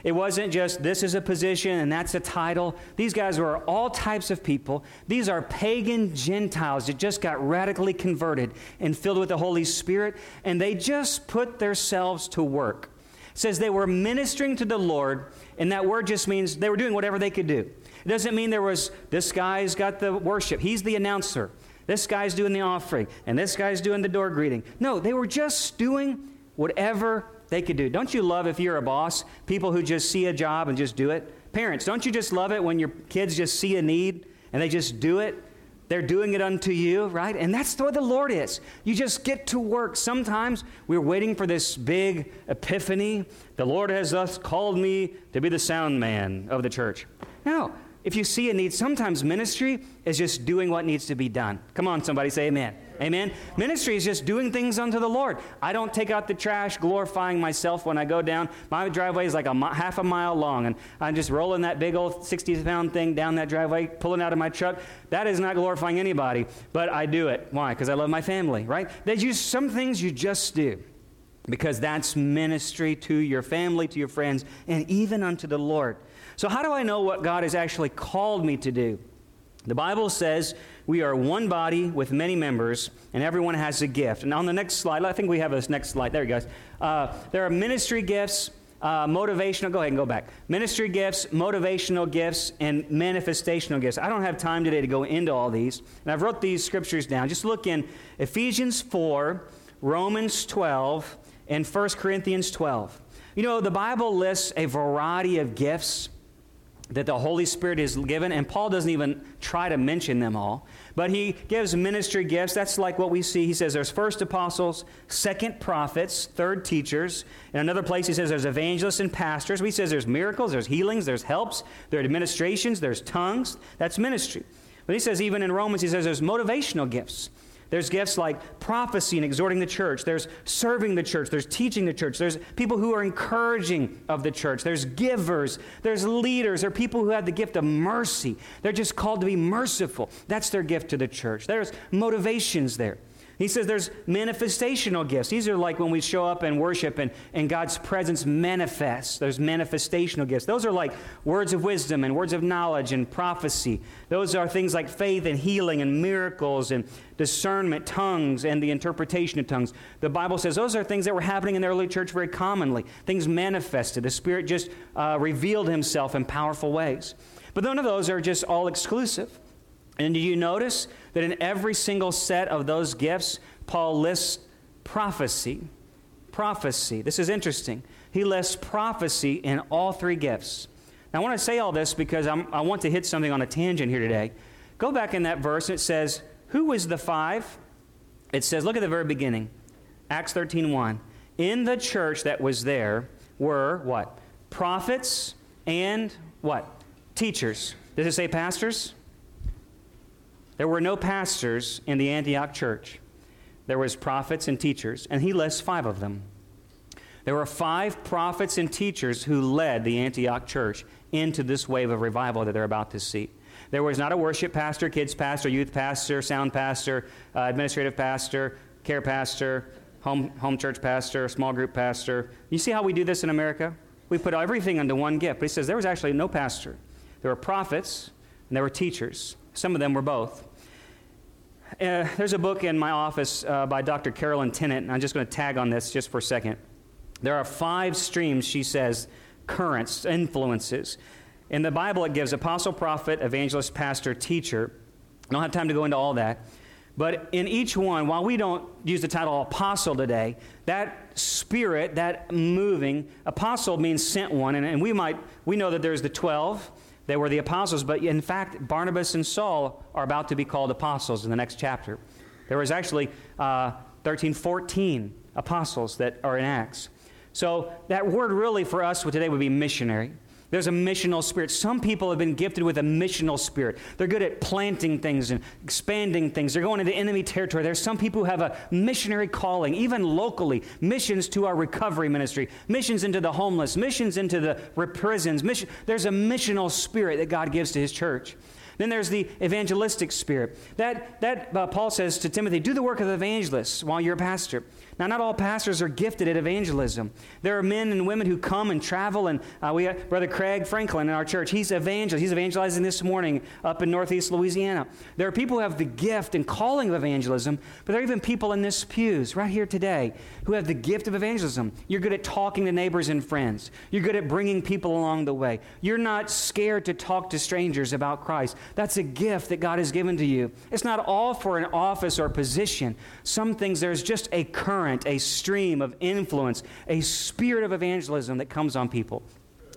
It 0.04 0.12
wasn't 0.12 0.52
just 0.52 0.82
this 0.82 1.02
is 1.02 1.14
a 1.14 1.20
position 1.20 1.72
and 1.72 1.90
that's 1.90 2.14
a 2.14 2.20
title. 2.20 2.76
These 2.96 3.12
guys 3.12 3.38
were 3.38 3.58
all 3.64 3.90
types 3.90 4.30
of 4.30 4.42
people. 4.42 4.84
These 5.06 5.28
are 5.28 5.42
pagan 5.42 6.14
Gentiles 6.14 6.87
that 6.87 6.98
just 6.98 7.20
got 7.20 7.46
radically 7.46 7.92
converted 7.92 8.52
and 8.80 8.96
filled 8.96 9.18
with 9.18 9.28
the 9.28 9.38
Holy 9.38 9.64
Spirit, 9.64 10.16
and 10.44 10.61
they 10.61 10.74
just 10.74 11.26
put 11.26 11.58
themselves 11.58 12.28
to 12.28 12.42
work. 12.42 12.90
It 13.32 13.38
says 13.38 13.58
they 13.58 13.70
were 13.70 13.87
ministering 13.87 14.56
to 14.56 14.64
the 14.64 14.78
Lord, 14.78 15.32
and 15.58 15.72
that 15.72 15.84
word 15.84 16.06
just 16.06 16.28
means 16.28 16.56
they 16.56 16.70
were 16.70 16.76
doing 16.76 16.94
whatever 16.94 17.18
they 17.18 17.30
could 17.30 17.46
do. 17.46 17.70
It 18.04 18.08
doesn't 18.08 18.34
mean 18.34 18.50
there 18.50 18.62
was 18.62 18.90
this 19.11 19.32
guy's 19.32 19.74
got 19.74 19.98
the 20.00 20.12
worship, 20.12 20.61
he's 20.61 20.82
the 20.82 20.96
announcer. 20.96 21.50
This 21.87 22.06
guy's 22.06 22.34
doing 22.34 22.52
the 22.52 22.61
offering, 22.61 23.06
and 23.26 23.38
this 23.38 23.56
guy's 23.56 23.80
doing 23.80 24.02
the 24.02 24.08
door 24.08 24.28
greeting. 24.28 24.62
No, 24.78 25.00
they 25.00 25.14
were 25.14 25.26
just 25.26 25.78
doing 25.78 26.28
whatever 26.54 27.24
they 27.48 27.62
could 27.62 27.76
do. 27.76 27.88
Don't 27.88 28.12
you 28.12 28.22
love 28.22 28.46
if 28.46 28.61
you're 28.61 28.76
a 28.76 28.82
boss, 28.82 29.24
people 29.46 29.72
who 29.72 29.82
just 29.82 30.11
see 30.11 30.26
a 30.26 30.32
job 30.32 30.68
and 30.68 30.76
just 30.76 30.96
do 30.96 31.11
it? 31.11 31.52
Parents, 31.52 31.84
don't 31.84 32.04
you 32.04 32.12
just 32.12 32.32
love 32.32 32.52
it 32.52 32.62
when 32.62 32.78
your 32.78 32.90
kids 33.08 33.37
just 33.37 33.58
see 33.58 33.76
a 33.76 33.82
need 33.82 34.26
and 34.52 34.61
they 34.61 34.68
just 34.68 35.00
do 35.00 35.18
it? 35.20 35.42
They're 35.88 36.02
doing 36.02 36.34
it 36.34 36.42
unto 36.42 36.70
you, 36.70 37.06
right? 37.06 37.34
And 37.34 37.52
that's 37.52 37.74
the 37.74 37.84
way 37.84 37.90
the 37.90 38.00
Lord 38.02 38.30
is. 38.30 38.61
You 38.84 38.94
just 38.94 39.24
get 39.24 39.46
to 39.48 39.58
work. 39.58 39.96
Sometimes 39.96 40.64
we're 40.87 41.00
waiting 41.00 41.34
for 41.34 41.46
this 41.46 41.78
big 41.78 42.30
epiphany. 42.46 43.24
The 43.56 43.64
Lord 43.64 43.88
has 43.88 44.11
thus 44.11 44.37
called 44.37 44.76
me 44.76 45.14
to 45.32 45.40
be 45.40 45.48
the 45.48 45.58
sound 45.58 45.98
man 45.98 46.48
of 46.50 46.62
the 46.62 46.68
church. 46.68 47.06
No, 47.46 47.72
if 48.04 48.14
you 48.14 48.22
see 48.22 48.50
a 48.50 48.54
need, 48.54 48.74
sometimes 48.74 49.24
ministry 49.24 49.82
is 50.04 50.18
just 50.18 50.44
doing 50.44 50.70
what 50.70 50.84
needs 50.84 51.06
to 51.06 51.14
be 51.14 51.30
done. 51.30 51.58
Come 51.72 51.88
on, 51.88 52.04
somebody 52.04 52.28
say 52.28 52.48
amen. 52.48 52.74
Amen. 53.00 53.32
Ministry 53.56 53.96
is 53.96 54.04
just 54.04 54.24
doing 54.24 54.52
things 54.52 54.78
unto 54.78 54.98
the 54.98 55.08
Lord. 55.08 55.38
I 55.62 55.72
don't 55.72 55.92
take 55.92 56.11
out 56.11 56.26
the 56.26 56.34
trash 56.34 56.78
glorifying 56.78 57.40
myself 57.40 57.87
when 57.87 57.96
I 57.96 58.04
go 58.04 58.22
down. 58.22 58.48
My 58.70 58.88
driveway 58.88 59.26
is 59.26 59.34
like 59.34 59.46
a 59.46 59.54
half 59.72 59.98
a 59.98 60.04
mile 60.04 60.34
long, 60.34 60.66
and 60.66 60.74
I'm 61.00 61.14
just 61.14 61.30
rolling 61.30 61.62
that 61.62 61.78
big 61.78 61.94
old 61.94 62.26
60 62.26 62.62
pound 62.64 62.92
thing 62.92 63.14
down 63.14 63.37
that 63.37 63.48
driveway, 63.48 63.87
pulling 63.87 64.20
out 64.20 64.32
of 64.32 64.38
my 64.38 64.48
truck. 64.48 64.80
That 65.11 65.26
is 65.26 65.38
not 65.40 65.54
glorifying 65.54 65.98
anybody, 66.00 66.46
but 66.72 66.88
I 66.88 67.06
do 67.06 67.28
it. 67.28 67.48
Why? 67.50 67.74
Because 67.74 67.88
I 67.88 67.94
love 67.94 68.11
my 68.11 68.22
family, 68.22 68.64
right? 68.64 68.90
There's 69.04 69.22
just 69.22 69.46
some 69.46 69.70
things 69.70 70.02
you 70.02 70.11
just 70.11 70.54
do 70.54 70.82
because 71.48 71.80
that's 71.80 72.14
ministry 72.14 72.94
to 72.94 73.14
your 73.14 73.42
family, 73.42 73.88
to 73.88 73.98
your 73.98 74.08
friends, 74.08 74.44
and 74.66 74.88
even 74.90 75.22
unto 75.22 75.46
the 75.46 75.58
Lord. 75.58 75.96
So, 76.37 76.48
how 76.48 76.62
do 76.62 76.72
I 76.72 76.82
know 76.82 77.00
what 77.00 77.22
God 77.22 77.42
has 77.42 77.54
actually 77.54 77.88
called 77.88 78.44
me 78.44 78.56
to 78.58 78.70
do? 78.70 78.98
The 79.68 79.74
Bible 79.74 80.09
says 80.09 80.54
we 80.87 81.02
are 81.02 81.14
one 81.14 81.48
body 81.48 81.90
with 81.90 82.11
many 82.11 82.35
members, 82.35 82.90
and 83.12 83.22
everyone 83.22 83.54
has 83.54 83.83
a 83.83 83.87
gift. 83.87 84.22
And 84.22 84.33
on 84.33 84.46
the 84.46 84.52
next 84.52 84.76
slide, 84.76 85.04
I 85.04 85.12
think 85.12 85.28
we 85.28 85.40
have 85.40 85.50
this 85.50 85.68
next 85.68 85.90
slide. 85.90 86.12
There 86.12 86.22
you 86.22 86.28
go. 86.28 86.40
Uh, 86.81 87.14
there 87.33 87.44
are 87.44 87.50
ministry 87.50 88.00
gifts, 88.00 88.50
uh, 88.81 89.07
motivational, 89.07 89.70
go 89.70 89.81
ahead 89.81 89.88
and 89.88 89.98
go 89.98 90.07
back. 90.07 90.28
Ministry 90.48 90.88
gifts, 90.88 91.26
motivational 91.26 92.11
gifts, 92.11 92.52
and 92.61 92.85
manifestational 92.87 93.78
gifts. 93.81 93.98
I 93.98 94.09
don't 94.09 94.22
have 94.22 94.38
time 94.38 94.64
today 94.64 94.81
to 94.81 94.87
go 94.87 95.02
into 95.02 95.33
all 95.33 95.50
these, 95.50 95.83
and 96.04 96.12
I've 96.12 96.22
wrote 96.22 96.40
these 96.40 96.64
scriptures 96.64 97.07
down. 97.07 97.28
Just 97.28 97.44
look 97.44 97.66
in 97.66 97.87
Ephesians 98.18 98.81
4, 98.81 99.44
Romans 99.83 100.46
12, 100.46 101.18
and 101.48 101.66
1 101.66 101.88
Corinthians 101.90 102.50
12. 102.50 103.00
You 103.35 103.42
know, 103.42 103.61
the 103.61 103.70
Bible 103.70 104.16
lists 104.16 104.52
a 104.57 104.64
variety 104.64 105.38
of 105.38 105.54
gifts 105.54 106.09
that 106.90 107.07
the 107.07 107.18
Holy 107.18 107.44
Spirit 107.44 107.79
is 107.79 107.96
given, 107.96 108.33
and 108.33 108.48
Paul 108.48 108.70
doesn't 108.70 108.90
even 108.90 109.20
try 109.40 109.68
to 109.68 109.77
mention 109.77 110.20
them 110.20 110.37
all, 110.37 110.66
but 110.96 111.11
he 111.11 111.37
gives 111.48 111.77
ministry 111.77 112.24
gifts. 112.24 112.55
That's 112.55 112.79
like 112.79 112.98
what 112.98 113.11
we 113.11 113.20
see. 113.20 113.46
He 113.46 113.53
says 113.53 113.74
there's 113.74 113.90
first 113.90 114.22
apostles, 114.22 114.85
second 115.07 115.61
prophets, 115.61 116.27
third 116.27 116.64
teachers. 116.64 117.24
In 117.53 117.61
another 117.61 117.83
place, 117.83 118.07
he 118.07 118.14
says 118.14 118.31
there's 118.31 118.46
evangelists 118.46 119.01
and 119.01 119.12
pastors. 119.12 119.61
He 119.61 119.70
says 119.70 119.90
there's 119.90 120.07
miracles, 120.07 120.53
there's 120.53 120.66
healings, 120.66 121.05
there's 121.05 121.22
helps, 121.22 121.62
there 121.90 122.01
are 122.01 122.05
administrations, 122.05 122.81
there's 122.81 123.03
tongues. 123.03 123.59
That's 123.77 123.98
ministry. 123.98 124.44
But 124.87 124.94
he 124.94 125.01
says, 125.01 125.20
even 125.20 125.42
in 125.42 125.53
Romans, 125.53 125.83
he 125.83 125.88
says 125.88 126.07
there's 126.07 126.22
motivational 126.22 126.88
gifts. 126.88 127.29
There's 127.70 127.90
gifts 127.90 128.16
like 128.16 128.61
prophecy 128.61 129.18
and 129.18 129.24
exhorting 129.24 129.61
the 129.61 129.66
church. 129.66 130.04
There's 130.04 130.28
serving 130.44 130.94
the 130.94 131.02
church. 131.02 131.28
There's 131.28 131.46
teaching 131.46 131.85
the 131.85 131.92
church. 131.92 132.18
There's 132.18 132.38
people 132.57 132.78
who 132.78 132.94
are 132.94 133.02
encouraging 133.02 134.00
of 134.09 134.22
the 134.22 134.31
church. 134.31 134.62
There's 134.62 134.85
givers. 134.85 135.59
There's 135.83 136.07
leaders. 136.07 136.62
There 136.62 136.68
are 136.68 136.72
people 136.72 137.02
who 137.02 137.11
have 137.11 137.26
the 137.26 137.33
gift 137.33 137.57
of 137.57 137.64
mercy. 137.64 138.37
They're 138.62 138.72
just 138.72 138.96
called 138.96 139.20
to 139.20 139.26
be 139.26 139.37
merciful. 139.37 140.09
That's 140.28 140.50
their 140.50 140.62
gift 140.62 140.88
to 140.90 140.96
the 140.96 141.09
church. 141.09 141.46
There's 141.46 141.72
motivations 141.90 142.76
there. 142.76 142.98
He 143.38 143.46
says 143.46 143.68
there's 143.68 143.90
manifestational 144.09 145.09
gifts. 145.09 145.29
These 145.29 145.46
are 145.46 145.57
like 145.57 145.79
when 145.79 145.92
we 145.92 146.01
show 146.01 146.24
up 146.24 146.42
and 146.42 146.61
worship 146.61 146.98
and, 146.98 147.12
and 147.33 147.48
God's 147.48 147.79
presence 147.79 148.27
manifests. 148.27 149.18
There's 149.18 149.38
manifestational 149.38 150.27
gifts. 150.27 150.44
Those 150.44 150.66
are 150.66 150.72
like 150.72 150.92
words 151.24 151.53
of 151.53 151.62
wisdom 151.62 152.03
and 152.03 152.16
words 152.16 152.33
of 152.33 152.42
knowledge 152.42 152.92
and 152.92 153.09
prophecy. 153.09 153.81
Those 154.09 154.35
are 154.35 154.48
things 154.48 154.74
like 154.74 154.88
faith 154.88 155.24
and 155.24 155.38
healing 155.38 155.83
and 155.83 156.03
miracles 156.03 156.72
and 156.72 156.85
discernment, 157.16 157.87
tongues, 157.87 158.44
and 158.44 158.61
the 158.61 158.72
interpretation 158.72 159.38
of 159.38 159.46
tongues. 159.46 159.72
The 160.01 160.11
Bible 160.11 160.38
says 160.38 160.57
those 160.57 160.74
are 160.74 160.83
things 160.83 161.05
that 161.05 161.14
were 161.14 161.20
happening 161.20 161.55
in 161.55 161.62
the 161.62 161.68
early 161.68 161.87
church 161.87 162.11
very 162.11 162.29
commonly. 162.29 162.87
Things 163.07 163.29
manifested. 163.29 164.03
The 164.03 164.11
Spirit 164.11 164.46
just 164.46 164.68
uh, 164.96 165.16
revealed 165.20 165.68
Himself 165.68 166.16
in 166.16 166.24
powerful 166.24 166.72
ways. 166.72 167.14
But 167.55 167.62
none 167.62 167.79
of 167.79 167.85
those 167.85 168.11
are 168.11 168.20
just 168.20 168.42
all 168.42 168.66
exclusive. 168.66 169.38
And 169.98 170.14
do 170.14 170.20
you 170.20 170.37
notice 170.37 170.87
that 171.12 171.24
in 171.24 171.40
every 171.42 171.74
single 171.74 172.12
set 172.12 172.48
of 172.48 172.66
those 172.66 172.94
gifts, 172.94 173.38
Paul 173.66 174.00
lists 174.00 174.38
prophecy? 174.84 175.68
Prophecy. 176.30 177.02
This 177.02 177.18
is 177.18 177.28
interesting. 177.28 177.82
He 178.11 178.24
lists 178.24 178.56
prophecy 178.56 179.34
in 179.34 179.61
all 179.70 179.92
three 179.92 180.16
gifts. 180.16 180.68
Now, 181.12 181.20
I 181.20 181.22
want 181.22 181.38
to 181.38 181.44
say 181.44 181.58
all 181.58 181.72
this 181.72 181.94
because 181.94 182.26
I'm, 182.26 182.52
i 182.52 182.61
want 182.61 182.82
to 182.82 182.90
hit 182.90 183.06
something 183.06 183.32
on 183.32 183.42
a 183.42 183.46
tangent 183.46 183.90
here 183.90 184.00
today. 184.00 184.32
Go 184.78 184.92
back 184.92 185.14
in 185.14 185.24
that 185.24 185.38
verse, 185.38 185.70
it 185.70 185.80
says, 185.80 186.22
Who 186.48 186.66
was 186.66 186.87
the 186.87 186.98
five? 186.98 187.58
It 188.32 188.44
says, 188.44 188.64
look 188.64 188.76
at 188.76 188.80
the 188.80 188.88
very 188.88 189.04
beginning, 189.04 189.50
Acts 190.11 190.32
13 190.32 190.70
1. 190.70 191.00
In 191.38 191.64
the 191.64 191.76
church 191.76 192.24
that 192.24 192.40
was 192.40 192.64
there 192.64 193.08
were 193.38 193.78
what? 193.84 194.18
Prophets 194.50 195.34
and 195.66 196.14
what? 196.40 196.82
Teachers. 197.14 197.74
Does 197.96 198.06
it 198.06 198.12
say 198.12 198.28
pastors? 198.28 198.94
There 200.59 200.68
were 200.68 200.81
no 200.81 200.97
pastors 200.97 201.81
in 201.87 201.99
the 201.99 202.11
Antioch 202.11 202.53
church. 202.53 203.01
There 203.66 203.79
was 203.79 203.97
prophets 203.97 204.49
and 204.49 204.59
teachers, 204.59 205.07
and 205.09 205.23
he 205.23 205.33
lists 205.33 205.61
five 205.61 205.87
of 205.87 206.01
them. 206.01 206.23
There 207.25 207.35
were 207.35 207.47
five 207.47 208.03
prophets 208.05 208.59
and 208.59 208.73
teachers 208.73 209.23
who 209.23 209.40
led 209.40 209.85
the 209.85 209.99
Antioch 210.01 210.47
church 210.47 210.85
into 211.12 211.42
this 211.42 211.68
wave 211.68 211.90
of 211.90 212.01
revival 212.01 212.44
that 212.44 212.53
they're 212.53 212.64
about 212.64 212.90
to 212.90 213.01
see. 213.01 213.31
There 213.71 213.83
was 213.83 213.99
not 213.99 214.12
a 214.12 214.16
worship 214.16 214.53
pastor, 214.53 214.88
kids 214.88 215.14
pastor, 215.14 215.49
youth 215.49 215.73
pastor, 215.73 216.23
sound 216.23 216.53
pastor, 216.53 217.07
uh, 217.37 217.42
administrative 217.42 217.97
pastor, 217.97 218.59
care 218.83 219.03
pastor, 219.03 219.68
home, 220.01 220.31
home 220.38 220.57
church 220.57 220.81
pastor, 220.81 221.29
small 221.29 221.53
group 221.53 221.75
pastor. 221.75 222.31
You 222.51 222.59
see 222.59 222.71
how 222.71 222.83
we 222.83 222.92
do 222.92 223.05
this 223.05 223.23
in 223.23 223.31
America? 223.31 223.77
We 224.09 224.18
put 224.18 224.33
everything 224.33 224.81
under 224.81 224.94
one 224.94 225.18
gift. 225.18 225.40
But 225.40 225.44
he 225.44 225.49
says 225.49 225.66
there 225.66 225.77
was 225.77 225.87
actually 225.87 226.14
no 226.14 226.29
pastor. 226.29 226.79
There 227.21 227.31
were 227.31 227.37
prophets 227.37 228.11
and 228.49 228.57
there 228.57 228.62
were 228.62 228.71
teachers. 228.71 229.37
Some 229.53 229.75
of 229.75 229.81
them 229.81 229.92
were 229.92 230.03
both. 230.03 230.47
Uh, 231.72 232.09
there's 232.16 232.33
a 232.33 232.38
book 232.38 232.64
in 232.64 232.78
my 232.78 232.90
office 232.90 233.44
uh, 233.44 233.66
by 233.66 233.83
Dr. 233.83 234.11
Carolyn 234.11 234.50
Tennant, 234.50 234.85
and 234.85 234.92
I'm 234.92 235.00
just 235.00 235.12
going 235.12 235.26
to 235.26 235.31
tag 235.31 235.59
on 235.59 235.68
this 235.68 235.92
just 235.92 236.11
for 236.11 236.18
a 236.18 236.22
second. 236.22 236.57
There 237.20 237.37
are 237.37 237.44
five 237.44 237.94
streams, 237.94 238.46
she 238.46 238.62
says, 238.62 239.07
currents, 239.46 240.07
influences. 240.07 240.96
In 241.50 241.62
the 241.62 241.70
Bible, 241.70 242.04
it 242.04 242.14
gives 242.14 242.33
apostle, 242.33 242.72
prophet, 242.72 243.20
evangelist, 243.20 243.74
pastor, 243.74 244.14
teacher. 244.14 244.72
I 245.28 245.33
don't 245.35 245.42
have 245.42 245.50
time 245.50 245.68
to 245.68 245.74
go 245.74 245.85
into 245.85 245.96
all 245.96 246.14
that. 246.14 246.46
But 246.96 247.28
in 247.33 247.46
each 247.46 247.76
one, 247.76 248.07
while 248.07 248.24
we 248.24 248.37
don't 248.37 248.68
use 248.85 249.02
the 249.02 249.09
title 249.09 249.42
apostle 249.42 249.94
today, 249.94 250.37
that 250.66 251.18
spirit, 251.18 251.94
that 251.96 252.33
moving, 252.33 253.09
apostle 253.26 253.78
means 253.78 254.04
sent 254.07 254.33
one. 254.33 254.54
And, 254.54 254.66
and 254.66 254.81
we 254.81 254.92
might, 254.92 255.18
we 255.44 255.54
know 255.54 255.70
that 255.70 255.83
there's 255.83 256.02
the 256.02 256.09
12, 256.09 256.70
they 257.09 257.16
were 257.16 257.31
the 257.31 257.38
apostles, 257.38 257.83
but 257.85 258.05
in 258.05 258.21
fact, 258.21 258.68
Barnabas 258.68 259.14
and 259.14 259.27
Saul 259.27 259.83
are 259.94 260.05
about 260.05 260.29
to 260.29 260.37
be 260.37 260.44
called 260.44 260.71
apostles 260.71 261.25
in 261.25 261.31
the 261.31 261.37
next 261.37 261.59
chapter. 261.59 261.99
There 262.49 262.59
was 262.59 262.71
actually 262.71 263.09
uh, 263.38 263.73
13, 264.05 264.35
14 264.35 265.14
apostles 265.35 265.97
that 265.97 266.21
are 266.23 266.37
in 266.37 266.44
Acts. 266.44 266.90
So 267.33 267.73
that 267.88 268.07
word 268.07 268.31
really 268.31 268.62
for 268.62 268.85
us 268.85 269.05
today 269.05 269.31
would 269.31 269.40
be 269.40 269.49
missionary. 269.49 270.12
There's 270.50 270.66
a 270.66 270.70
missional 270.70 271.22
spirit. 271.22 271.50
Some 271.50 271.80
people 271.80 272.08
have 272.08 272.18
been 272.18 272.34
gifted 272.34 272.64
with 272.64 272.78
a 272.78 272.82
missional 272.82 273.38
spirit. 273.38 273.78
They're 273.98 274.06
good 274.06 274.22
at 274.22 274.40
planting 274.40 274.98
things 274.98 275.30
and 275.30 275.42
expanding 275.62 276.30
things. 276.30 276.54
They're 276.54 276.62
going 276.62 276.80
into 276.80 276.92
enemy 276.92 277.22
territory. 277.22 277.62
There's 277.62 277.80
some 277.80 277.98
people 277.98 278.24
who 278.24 278.30
have 278.30 278.40
a 278.40 278.56
missionary 278.70 279.28
calling, 279.28 279.74
even 279.74 280.02
locally. 280.02 280.62
Missions 280.80 281.28
to 281.30 281.44
our 281.44 281.54
recovery 281.54 282.08
ministry, 282.08 282.48
missions 282.66 283.04
into 283.04 283.20
the 283.20 283.32
homeless, 283.32 283.76
missions 283.76 284.16
into 284.16 284.40
the 284.40 284.54
prisons. 284.94 285.44
Mission, 285.44 285.68
there's 285.84 286.06
a 286.06 286.11
missional 286.11 286.70
spirit 286.70 287.18
that 287.18 287.28
God 287.28 287.52
gives 287.52 287.72
to 287.72 287.80
his 287.80 287.92
church. 287.92 288.34
Then 288.78 288.88
there's 288.88 289.11
the 289.11 289.28
evangelistic 289.42 290.12
spirit. 290.12 290.56
That, 290.76 291.20
that 291.20 291.54
uh, 291.54 291.66
Paul 291.66 291.90
says 291.90 292.16
to 292.18 292.28
Timothy, 292.28 292.61
do 292.61 292.72
the 292.72 292.82
work 292.82 293.00
of 293.00 293.08
the 293.08 293.14
evangelists 293.14 293.84
while 293.84 294.00
you're 294.00 294.14
a 294.14 294.16
pastor. 294.16 294.64
Now, 294.98 295.06
not 295.06 295.20
all 295.20 295.32
pastors 295.32 295.80
are 295.80 295.88
gifted 295.88 296.26
at 296.26 296.37
evangelism. 296.37 297.12
There 297.42 297.56
are 297.56 297.62
men 297.62 297.92
and 297.92 298.04
women 298.04 298.26
who 298.26 298.37
come 298.37 298.72
and 298.72 298.82
travel, 298.82 299.28
and 299.28 299.40
uh, 299.62 299.72
we 299.72 299.84
have 299.84 300.08
Brother 300.08 300.26
Craig 300.26 300.66
Franklin 300.66 301.08
in 301.08 301.14
our 301.14 301.24
church. 301.24 301.52
He's 301.52 301.70
evangelist. 301.70 302.20
He's 302.20 302.32
evangelizing 302.32 302.82
this 302.82 303.04
morning 303.04 303.42
up 303.62 303.80
in 303.80 303.92
Northeast 303.92 304.32
Louisiana. 304.32 304.88
There 305.16 305.28
are 305.28 305.32
people 305.32 305.58
who 305.58 305.62
have 305.62 305.78
the 305.78 305.84
gift 305.84 306.34
and 306.34 306.44
calling 306.44 306.88
of 306.88 306.96
evangelism, 306.96 307.61
but 307.84 307.92
there 307.92 308.00
are 308.00 308.04
even 308.04 308.18
people 308.18 308.52
in 308.52 308.61
this 308.61 308.82
pews 308.84 309.37
right 309.37 309.50
here 309.50 309.66
today 309.66 310.14
who 310.46 310.54
have 310.54 310.66
the 310.66 310.74
gift 310.74 311.06
of 311.06 311.14
evangelism. 311.14 311.70
You're 311.87 312.00
good 312.00 312.12
at 312.12 312.24
talking 312.24 312.64
to 312.64 312.72
neighbors 312.72 313.08
and 313.08 313.24
friends. 313.24 313.70
You're 313.92 314.02
good 314.02 314.16
at 314.16 314.26
bringing 314.26 314.62
people 314.62 314.98
along 314.98 315.26
the 315.26 315.34
way. 315.34 315.61
You're 315.80 315.96
not 315.98 316.28
scared 316.28 316.84
to 316.87 316.94
talk 316.94 317.30
to 317.30 317.38
strangers 317.38 317.92
about 317.92 318.24
Christ. 318.24 318.56
That's 318.74 318.96
a 318.96 319.04
gift 319.04 319.50
that 319.50 319.61
God 319.61 319.78
has 319.78 319.92
given 319.92 320.16
to 320.16 320.24
you. 320.24 320.50
It's 320.72 320.84
not 320.84 321.06
all 321.06 321.34
for 321.34 321.56
an 321.56 321.66
office 321.66 322.18
or 322.18 322.28
position. 322.28 322.96
Some 323.22 323.54
things 323.54 323.78
there's 323.78 324.02
just 324.02 324.28
a 324.32 324.42
current 324.42 324.88
current, 324.88 325.07
a 325.07 325.18
stream 325.18 325.83
of 325.83 325.94
influence, 326.01 326.62
a 326.88 327.01
spirit 327.01 327.64
of 327.64 327.72
evangelism 327.72 328.38
that 328.38 328.46
comes 328.48 328.74
on 328.74 328.88
people. 328.88 329.22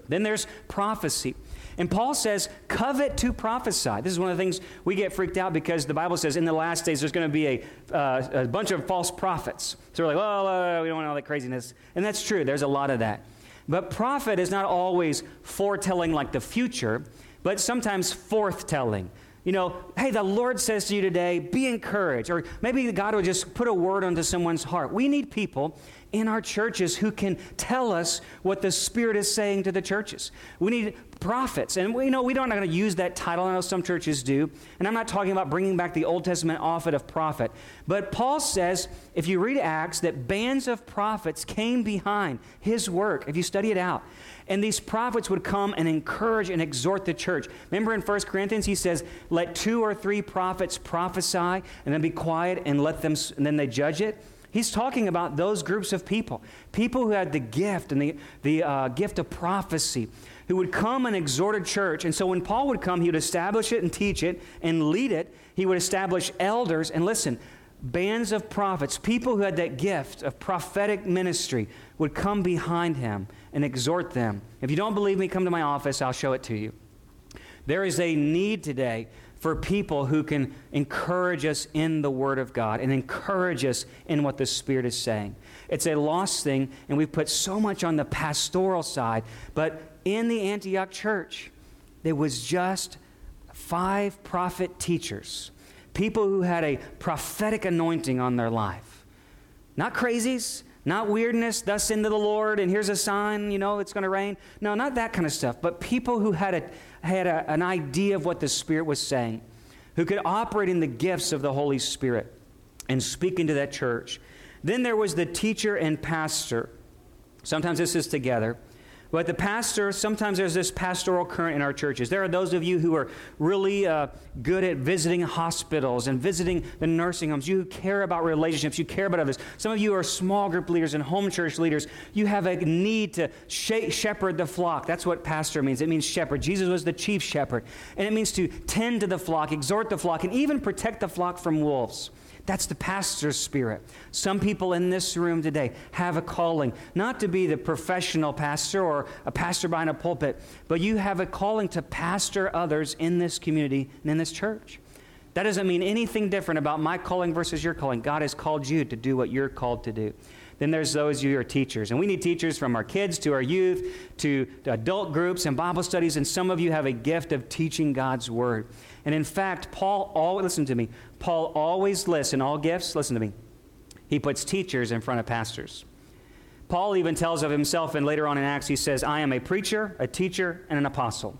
Then 0.07 0.23
there's 0.23 0.47
prophecy. 0.67 1.35
And 1.77 1.89
Paul 1.89 2.13
says, 2.13 2.49
covet 2.67 3.17
to 3.17 3.33
prophesy. 3.33 4.01
This 4.01 4.11
is 4.11 4.19
one 4.19 4.29
of 4.29 4.37
the 4.37 4.41
things 4.41 4.61
we 4.83 4.95
get 4.95 5.13
freaked 5.13 5.37
out 5.37 5.53
because 5.53 5.85
the 5.85 5.93
Bible 5.93 6.17
says 6.17 6.35
in 6.35 6.45
the 6.45 6.53
last 6.53 6.85
days 6.85 6.99
there's 6.99 7.11
going 7.11 7.27
to 7.27 7.33
be 7.33 7.47
a, 7.47 7.63
uh, 7.93 8.41
a 8.43 8.47
bunch 8.47 8.71
of 8.71 8.85
false 8.87 9.09
prophets. 9.09 9.77
So 9.93 10.05
we're 10.05 10.15
like, 10.15 10.17
uh, 10.17 10.81
we 10.81 10.89
don't 10.89 10.97
want 10.97 11.07
all 11.07 11.15
that 11.15 11.25
craziness. 11.25 11.73
And 11.95 12.03
that's 12.03 12.25
true, 12.25 12.43
there's 12.43 12.61
a 12.61 12.67
lot 12.67 12.89
of 12.89 12.99
that. 12.99 13.25
But 13.67 13.89
prophet 13.89 14.39
is 14.39 14.49
not 14.49 14.65
always 14.65 15.23
foretelling 15.43 16.13
like 16.13 16.31
the 16.31 16.41
future, 16.41 17.03
but 17.43 17.59
sometimes 17.59 18.13
forthtelling. 18.13 19.07
You 19.43 19.51
know, 19.51 19.75
hey, 19.97 20.11
the 20.11 20.21
Lord 20.21 20.59
says 20.59 20.85
to 20.87 20.95
you 20.95 21.01
today, 21.01 21.39
be 21.39 21.67
encouraged. 21.67 22.29
Or 22.29 22.43
maybe 22.61 22.91
God 22.91 23.15
will 23.15 23.23
just 23.23 23.53
put 23.53 23.67
a 23.67 23.73
word 23.73 24.03
onto 24.03 24.21
someone's 24.21 24.63
heart. 24.63 24.93
We 24.93 25.07
need 25.07 25.31
people 25.31 25.79
in 26.11 26.27
our 26.27 26.41
churches 26.41 26.97
who 26.97 27.11
can 27.11 27.37
tell 27.57 27.91
us 27.91 28.21
what 28.41 28.61
the 28.61 28.71
Spirit 28.71 29.15
is 29.15 29.33
saying 29.33 29.63
to 29.63 29.71
the 29.71 29.81
churches. 29.81 30.31
We 30.59 30.71
need 30.71 30.95
prophets. 31.21 31.77
And 31.77 31.95
we 31.95 32.09
know 32.09 32.21
we 32.23 32.33
don't 32.33 32.49
going 32.49 32.61
to 32.61 32.67
use 32.67 32.95
that 32.95 33.15
title. 33.15 33.45
I 33.45 33.53
know 33.53 33.61
some 33.61 33.81
churches 33.81 34.23
do. 34.23 34.49
And 34.79 34.87
I'm 34.87 34.93
not 34.93 35.07
talking 35.07 35.31
about 35.31 35.49
bringing 35.49 35.77
back 35.77 35.93
the 35.93 36.03
Old 36.03 36.25
Testament 36.25 36.59
office 36.59 36.93
of 36.93 37.07
prophet. 37.07 37.51
But 37.87 38.11
Paul 38.11 38.41
says, 38.41 38.89
if 39.13 39.27
you 39.27 39.39
read 39.39 39.57
Acts, 39.57 40.01
that 40.01 40.27
bands 40.27 40.67
of 40.67 40.85
prophets 40.85 41.45
came 41.45 41.83
behind 41.83 42.39
his 42.59 42.89
work, 42.89 43.25
if 43.27 43.37
you 43.37 43.43
study 43.43 43.71
it 43.71 43.77
out. 43.77 44.03
And 44.47 44.61
these 44.61 44.79
prophets 44.79 45.29
would 45.29 45.43
come 45.43 45.73
and 45.77 45.87
encourage 45.87 46.49
and 46.49 46.61
exhort 46.61 47.05
the 47.05 47.13
church. 47.13 47.47
Remember 47.69 47.93
in 47.93 48.01
1 48.01 48.19
Corinthians, 48.21 48.65
he 48.65 48.75
says, 48.75 49.03
Let 49.29 49.55
two 49.55 49.81
or 49.81 49.93
three 49.93 50.21
prophets 50.21 50.77
prophesy 50.77 51.37
and 51.37 51.63
then 51.85 52.01
be 52.01 52.09
quiet 52.09 52.63
and 52.65 52.81
let 52.81 53.01
them, 53.01 53.13
and 53.37 53.45
then 53.45 53.55
they 53.55 53.67
judge 53.67 54.01
it. 54.01 54.21
He's 54.51 54.69
talking 54.69 55.07
about 55.07 55.37
those 55.37 55.63
groups 55.63 55.93
of 55.93 56.05
people, 56.05 56.41
people 56.73 57.03
who 57.03 57.11
had 57.11 57.31
the 57.31 57.39
gift 57.39 57.91
and 57.93 58.01
the, 58.01 58.15
the 58.41 58.63
uh, 58.63 58.87
gift 58.89 59.17
of 59.17 59.29
prophecy, 59.29 60.09
who 60.49 60.57
would 60.57 60.73
come 60.73 61.05
and 61.05 61.15
exhort 61.15 61.55
a 61.55 61.61
church. 61.61 62.03
And 62.03 62.13
so 62.13 62.27
when 62.27 62.41
Paul 62.41 62.67
would 62.67 62.81
come, 62.81 62.99
he 62.99 63.07
would 63.07 63.15
establish 63.15 63.71
it 63.71 63.81
and 63.81 63.91
teach 63.91 64.23
it 64.23 64.41
and 64.61 64.89
lead 64.89 65.13
it. 65.13 65.33
He 65.55 65.65
would 65.65 65.77
establish 65.77 66.31
elders. 66.37 66.91
And 66.91 67.05
listen, 67.05 67.39
bands 67.81 68.33
of 68.33 68.49
prophets, 68.49 68.97
people 68.97 69.37
who 69.37 69.41
had 69.41 69.55
that 69.55 69.77
gift 69.77 70.21
of 70.21 70.37
prophetic 70.37 71.05
ministry, 71.05 71.69
would 71.97 72.13
come 72.13 72.43
behind 72.43 72.97
him 72.97 73.27
and 73.53 73.63
exhort 73.63 74.11
them. 74.11 74.41
If 74.59 74.69
you 74.69 74.75
don't 74.75 74.93
believe 74.93 75.17
me, 75.17 75.29
come 75.29 75.45
to 75.45 75.51
my 75.51 75.61
office, 75.61 76.01
I'll 76.01 76.11
show 76.11 76.33
it 76.33 76.43
to 76.43 76.57
you. 76.57 76.73
There 77.65 77.85
is 77.85 77.99
a 77.99 78.15
need 78.15 78.63
today 78.63 79.07
for 79.41 79.55
people 79.55 80.05
who 80.05 80.21
can 80.21 80.53
encourage 80.71 81.45
us 81.45 81.67
in 81.73 82.03
the 82.03 82.11
Word 82.11 82.37
of 82.37 82.53
God 82.53 82.79
and 82.79 82.93
encourage 82.93 83.65
us 83.65 83.87
in 84.05 84.21
what 84.21 84.37
the 84.37 84.45
Spirit 84.45 84.85
is 84.85 84.95
saying. 84.95 85.35
It's 85.67 85.87
a 85.87 85.95
lost 85.95 86.43
thing, 86.43 86.69
and 86.87 86.95
we've 86.95 87.11
put 87.11 87.27
so 87.27 87.59
much 87.59 87.83
on 87.83 87.95
the 87.95 88.05
pastoral 88.05 88.83
side, 88.83 89.23
but 89.55 89.81
in 90.05 90.27
the 90.27 90.41
Antioch 90.41 90.91
church, 90.91 91.49
there 92.03 92.13
was 92.13 92.45
just 92.45 92.99
five 93.51 94.23
prophet 94.23 94.77
teachers, 94.77 95.49
people 95.95 96.25
who 96.25 96.43
had 96.43 96.63
a 96.63 96.77
prophetic 96.99 97.65
anointing 97.65 98.19
on 98.19 98.35
their 98.35 98.51
life. 98.51 99.07
Not 99.75 99.95
crazies, 99.95 100.61
not 100.85 101.07
weirdness, 101.07 101.61
thus 101.61 101.91
into 101.91 102.09
the 102.09 102.17
Lord, 102.17 102.59
and 102.59 102.71
here's 102.71 102.89
a 102.89 102.95
sign, 102.95 103.51
you 103.51 103.59
know, 103.59 103.79
it's 103.79 103.93
going 103.93 104.03
to 104.03 104.09
rain. 104.09 104.37
No, 104.61 104.73
not 104.73 104.95
that 104.95 105.13
kind 105.13 105.25
of 105.25 105.31
stuff, 105.33 105.61
but 105.61 105.79
people 105.79 106.19
who 106.19 106.31
had 106.31 106.53
a 106.55 106.69
had 107.01 107.27
a, 107.27 107.49
an 107.51 107.61
idea 107.61 108.15
of 108.15 108.25
what 108.25 108.39
the 108.39 108.47
Spirit 108.47 108.85
was 108.85 108.99
saying, 108.99 109.41
who 109.95 110.05
could 110.05 110.19
operate 110.25 110.69
in 110.69 110.79
the 110.79 110.87
gifts 110.87 111.31
of 111.31 111.41
the 111.41 111.53
Holy 111.53 111.79
Spirit. 111.79 112.33
and 112.89 113.01
speak 113.01 113.39
into 113.39 113.53
that 113.53 113.71
church. 113.71 114.19
Then 114.63 114.83
there 114.83 114.95
was 114.95 115.15
the 115.15 115.25
teacher 115.25 115.77
and 115.77 115.99
pastor. 116.01 116.69
Sometimes 117.43 117.79
this 117.79 117.95
is 117.95 118.07
together. 118.07 118.57
But 119.11 119.27
the 119.27 119.33
pastor, 119.33 119.91
sometimes 119.91 120.37
there's 120.37 120.53
this 120.53 120.71
pastoral 120.71 121.25
current 121.25 121.57
in 121.57 121.61
our 121.61 121.73
churches. 121.73 122.09
There 122.09 122.23
are 122.23 122.29
those 122.29 122.53
of 122.53 122.63
you 122.63 122.79
who 122.79 122.95
are 122.95 123.09
really 123.39 123.85
uh, 123.85 124.07
good 124.41 124.63
at 124.63 124.77
visiting 124.77 125.21
hospitals 125.21 126.07
and 126.07 126.19
visiting 126.19 126.63
the 126.79 126.87
nursing 126.87 127.29
homes. 127.29 127.45
You 127.45 127.65
care 127.65 128.03
about 128.03 128.23
relationships, 128.23 128.79
you 128.79 128.85
care 128.85 129.07
about 129.07 129.19
others. 129.19 129.37
Some 129.57 129.73
of 129.73 129.79
you 129.79 129.93
are 129.93 130.03
small 130.03 130.49
group 130.49 130.69
leaders 130.69 130.93
and 130.93 131.03
home 131.03 131.29
church 131.29 131.59
leaders. 131.59 131.87
You 132.13 132.25
have 132.25 132.45
a 132.45 132.55
need 132.55 133.13
to 133.15 133.29
shepherd 133.49 134.37
the 134.37 134.45
flock. 134.45 134.85
That's 134.85 135.05
what 135.05 135.25
pastor 135.25 135.61
means. 135.61 135.81
It 135.81 135.89
means 135.89 136.05
shepherd. 136.05 136.41
Jesus 136.41 136.69
was 136.69 136.85
the 136.85 136.93
chief 136.93 137.21
shepherd. 137.21 137.65
And 137.97 138.07
it 138.07 138.13
means 138.13 138.31
to 138.33 138.47
tend 138.47 139.01
to 139.01 139.07
the 139.07 139.19
flock, 139.19 139.51
exhort 139.51 139.89
the 139.89 139.97
flock, 139.97 140.23
and 140.23 140.31
even 140.31 140.61
protect 140.61 141.01
the 141.01 141.09
flock 141.09 141.37
from 141.37 141.59
wolves. 141.59 142.11
That's 142.45 142.65
the 142.65 142.75
pastor's 142.75 143.37
spirit. 143.37 143.83
Some 144.11 144.39
people 144.39 144.73
in 144.73 144.89
this 144.89 145.15
room 145.15 145.41
today 145.41 145.73
have 145.91 146.17
a 146.17 146.21
calling, 146.21 146.73
not 146.95 147.19
to 147.19 147.27
be 147.27 147.45
the 147.47 147.57
professional 147.57 148.33
pastor 148.33 148.83
or 148.83 149.05
a 149.25 149.31
pastor 149.31 149.67
behind 149.67 149.89
a 149.89 149.93
pulpit, 149.93 150.41
but 150.67 150.81
you 150.81 150.97
have 150.97 151.19
a 151.19 151.25
calling 151.25 151.67
to 151.69 151.81
pastor 151.81 152.53
others 152.55 152.95
in 152.99 153.19
this 153.19 153.37
community 153.37 153.89
and 154.01 154.11
in 154.11 154.17
this 154.17 154.31
church. 154.31 154.79
That 155.33 155.43
doesn't 155.43 155.67
mean 155.67 155.81
anything 155.81 156.29
different 156.29 156.57
about 156.57 156.81
my 156.81 156.97
calling 156.97 157.33
versus 157.33 157.63
your 157.63 157.73
calling. 157.73 158.01
God 158.01 158.21
has 158.21 158.33
called 158.33 158.67
you 158.67 158.83
to 158.83 158.95
do 158.95 159.15
what 159.15 159.31
you're 159.31 159.47
called 159.47 159.83
to 159.85 159.93
do. 159.93 160.13
Then 160.61 160.69
there's 160.69 160.93
those 160.93 161.23
you 161.23 161.39
are 161.39 161.43
teachers. 161.43 161.89
And 161.89 161.99
we 161.99 162.05
need 162.05 162.21
teachers 162.21 162.55
from 162.55 162.75
our 162.75 162.83
kids 162.83 163.17
to 163.17 163.33
our 163.33 163.41
youth 163.41 163.95
to 164.17 164.45
adult 164.67 165.11
groups 165.11 165.47
and 165.47 165.57
Bible 165.57 165.81
studies. 165.81 166.17
And 166.17 166.27
some 166.27 166.51
of 166.51 166.59
you 166.59 166.71
have 166.71 166.85
a 166.85 166.91
gift 166.91 167.31
of 167.31 167.49
teaching 167.49 167.93
God's 167.93 168.29
word. 168.29 168.67
And 169.03 169.15
in 169.15 169.23
fact, 169.23 169.71
Paul 169.71 170.11
always, 170.13 170.43
listen 170.43 170.65
to 170.65 170.75
me, 170.75 170.89
Paul 171.17 171.51
always 171.55 172.07
lists 172.07 172.35
in 172.35 172.43
all 172.43 172.59
gifts, 172.59 172.95
listen 172.95 173.15
to 173.15 173.19
me, 173.19 173.31
he 174.07 174.19
puts 174.19 174.45
teachers 174.45 174.91
in 174.91 175.01
front 175.01 175.19
of 175.19 175.25
pastors. 175.25 175.83
Paul 176.69 176.95
even 176.95 177.15
tells 177.15 177.41
of 177.41 177.49
himself, 177.49 177.95
and 177.95 178.05
later 178.05 178.27
on 178.27 178.37
in 178.37 178.43
Acts, 178.43 178.67
he 178.67 178.75
says, 178.75 179.03
I 179.03 179.21
am 179.21 179.33
a 179.33 179.39
preacher, 179.39 179.95
a 179.97 180.05
teacher, 180.05 180.63
and 180.69 180.77
an 180.77 180.85
apostle. 180.85 181.39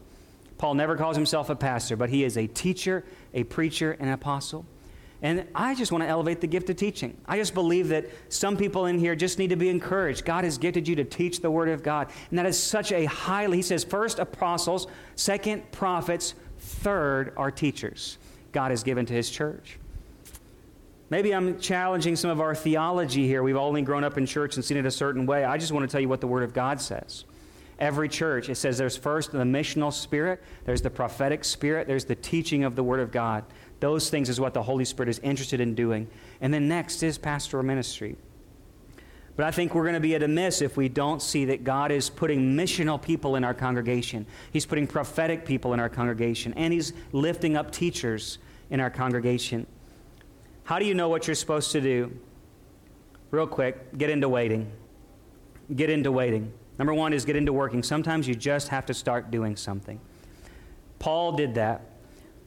Paul 0.57 0.73
never 0.73 0.95
calls 0.95 1.15
himself 1.15 1.51
a 1.51 1.55
pastor, 1.55 1.95
but 1.95 2.10
he 2.10 2.23
is 2.23 2.38
a 2.38 2.47
teacher, 2.47 3.05
a 3.36 3.43
preacher, 3.43 3.91
and 3.91 4.07
an 4.07 4.15
apostle. 4.15 4.65
And 5.23 5.45
I 5.53 5.75
just 5.75 5.91
want 5.91 6.03
to 6.03 6.07
elevate 6.07 6.41
the 6.41 6.47
gift 6.47 6.69
of 6.69 6.77
teaching. 6.77 7.15
I 7.27 7.38
just 7.38 7.53
believe 7.53 7.89
that 7.89 8.07
some 8.29 8.57
people 8.57 8.88
in 8.88 8.97
here 8.97 9.15
just 9.15 9.38
need 9.38 9.51
to 9.51 9.55
be 9.55 9.69
encouraged. 9.69 10.25
God 10.25 10.43
has 10.43 10.57
gifted 10.57 10.88
you 10.88 10.95
to 10.95 11.03
teach 11.03 11.41
the 11.41 11.51
Word 11.51 11.69
of 11.69 11.84
God. 11.84 12.10
And 12.31 12.39
that 12.39 12.47
is 12.47 12.62
such 12.62 12.91
a 12.91 13.05
highly, 13.05 13.57
he 13.57 13.62
says, 13.62 13.84
first 13.84 14.17
apostles, 14.17 14.88
second 15.15 15.71
prophets, 15.71 16.34
third 16.57 17.34
are 17.38 17.51
teachers 17.51 18.17
God 18.51 18.71
has 18.71 18.84
given 18.84 19.05
to 19.05 19.13
His 19.13 19.29
church. 19.29 19.77
Maybe 21.12 21.36
I'm 21.36 21.60
challenging 21.60 22.15
some 22.15 22.31
of 22.31 22.39
our 22.39 22.55
theology 22.55 23.27
here. 23.27 23.43
We've 23.43 23.57
only 23.57 23.81
grown 23.81 24.03
up 24.03 24.17
in 24.17 24.25
church 24.25 24.55
and 24.55 24.63
seen 24.63 24.77
it 24.77 24.86
a 24.86 24.91
certain 24.91 25.25
way. 25.25 25.43
I 25.43 25.57
just 25.57 25.71
want 25.71 25.88
to 25.88 25.91
tell 25.91 26.01
you 26.01 26.10
what 26.10 26.21
the 26.21 26.27
Word 26.27 26.43
of 26.43 26.53
God 26.53 26.81
says 26.81 27.25
every 27.81 28.07
church. 28.07 28.47
It 28.47 28.55
says 28.55 28.77
there's 28.77 28.95
first 28.95 29.31
the 29.31 29.39
missional 29.39 29.91
spirit, 29.91 30.41
there's 30.65 30.81
the 30.81 30.89
prophetic 30.89 31.43
spirit, 31.43 31.88
there's 31.88 32.05
the 32.05 32.15
teaching 32.15 32.63
of 32.63 32.75
the 32.75 32.84
Word 32.84 32.99
of 32.99 33.12
God. 33.12 33.43
Those 33.81 34.11
things 34.11 34.29
is 34.29 34.39
what 34.39 34.53
the 34.53 34.61
Holy 34.63 34.85
Spirit 34.85 35.09
is 35.09 35.19
interested 35.19 35.59
in 35.59 35.75
doing. 35.75 36.07
And 36.39 36.53
then 36.53 36.67
next 36.67 37.03
is 37.03 37.17
pastoral 37.17 37.63
ministry. 37.63 38.15
But 39.35 39.45
I 39.45 39.51
think 39.51 39.73
we're 39.73 39.83
going 39.83 39.95
to 39.95 39.99
be 39.99 40.13
at 40.13 40.21
a 40.21 40.27
miss 40.27 40.61
if 40.61 40.77
we 40.77 40.87
don't 40.87 41.21
see 41.21 41.45
that 41.45 41.63
God 41.63 41.91
is 41.91 42.09
putting 42.09 42.55
missional 42.55 43.01
people 43.01 43.35
in 43.35 43.43
our 43.43 43.55
congregation. 43.55 44.27
He's 44.53 44.67
putting 44.67 44.85
prophetic 44.85 45.45
people 45.45 45.73
in 45.73 45.79
our 45.79 45.89
congregation, 45.89 46.53
and 46.53 46.71
He's 46.71 46.93
lifting 47.11 47.57
up 47.57 47.71
teachers 47.71 48.37
in 48.69 48.79
our 48.79 48.91
congregation. 48.91 49.65
How 50.63 50.77
do 50.77 50.85
you 50.85 50.93
know 50.93 51.09
what 51.09 51.25
you're 51.25 51.35
supposed 51.35 51.71
to 51.71 51.81
do? 51.81 52.15
Real 53.31 53.47
quick, 53.47 53.97
get 53.97 54.11
into 54.11 54.29
waiting. 54.29 54.71
Get 55.75 55.89
into 55.89 56.11
waiting. 56.11 56.53
Number 56.77 56.93
one 56.93 57.11
is 57.11 57.25
get 57.25 57.35
into 57.35 57.53
working. 57.53 57.81
Sometimes 57.81 58.27
you 58.27 58.35
just 58.35 58.67
have 58.67 58.85
to 58.87 58.93
start 58.93 59.31
doing 59.31 59.55
something. 59.55 59.99
Paul 60.99 61.31
did 61.31 61.55
that. 61.55 61.81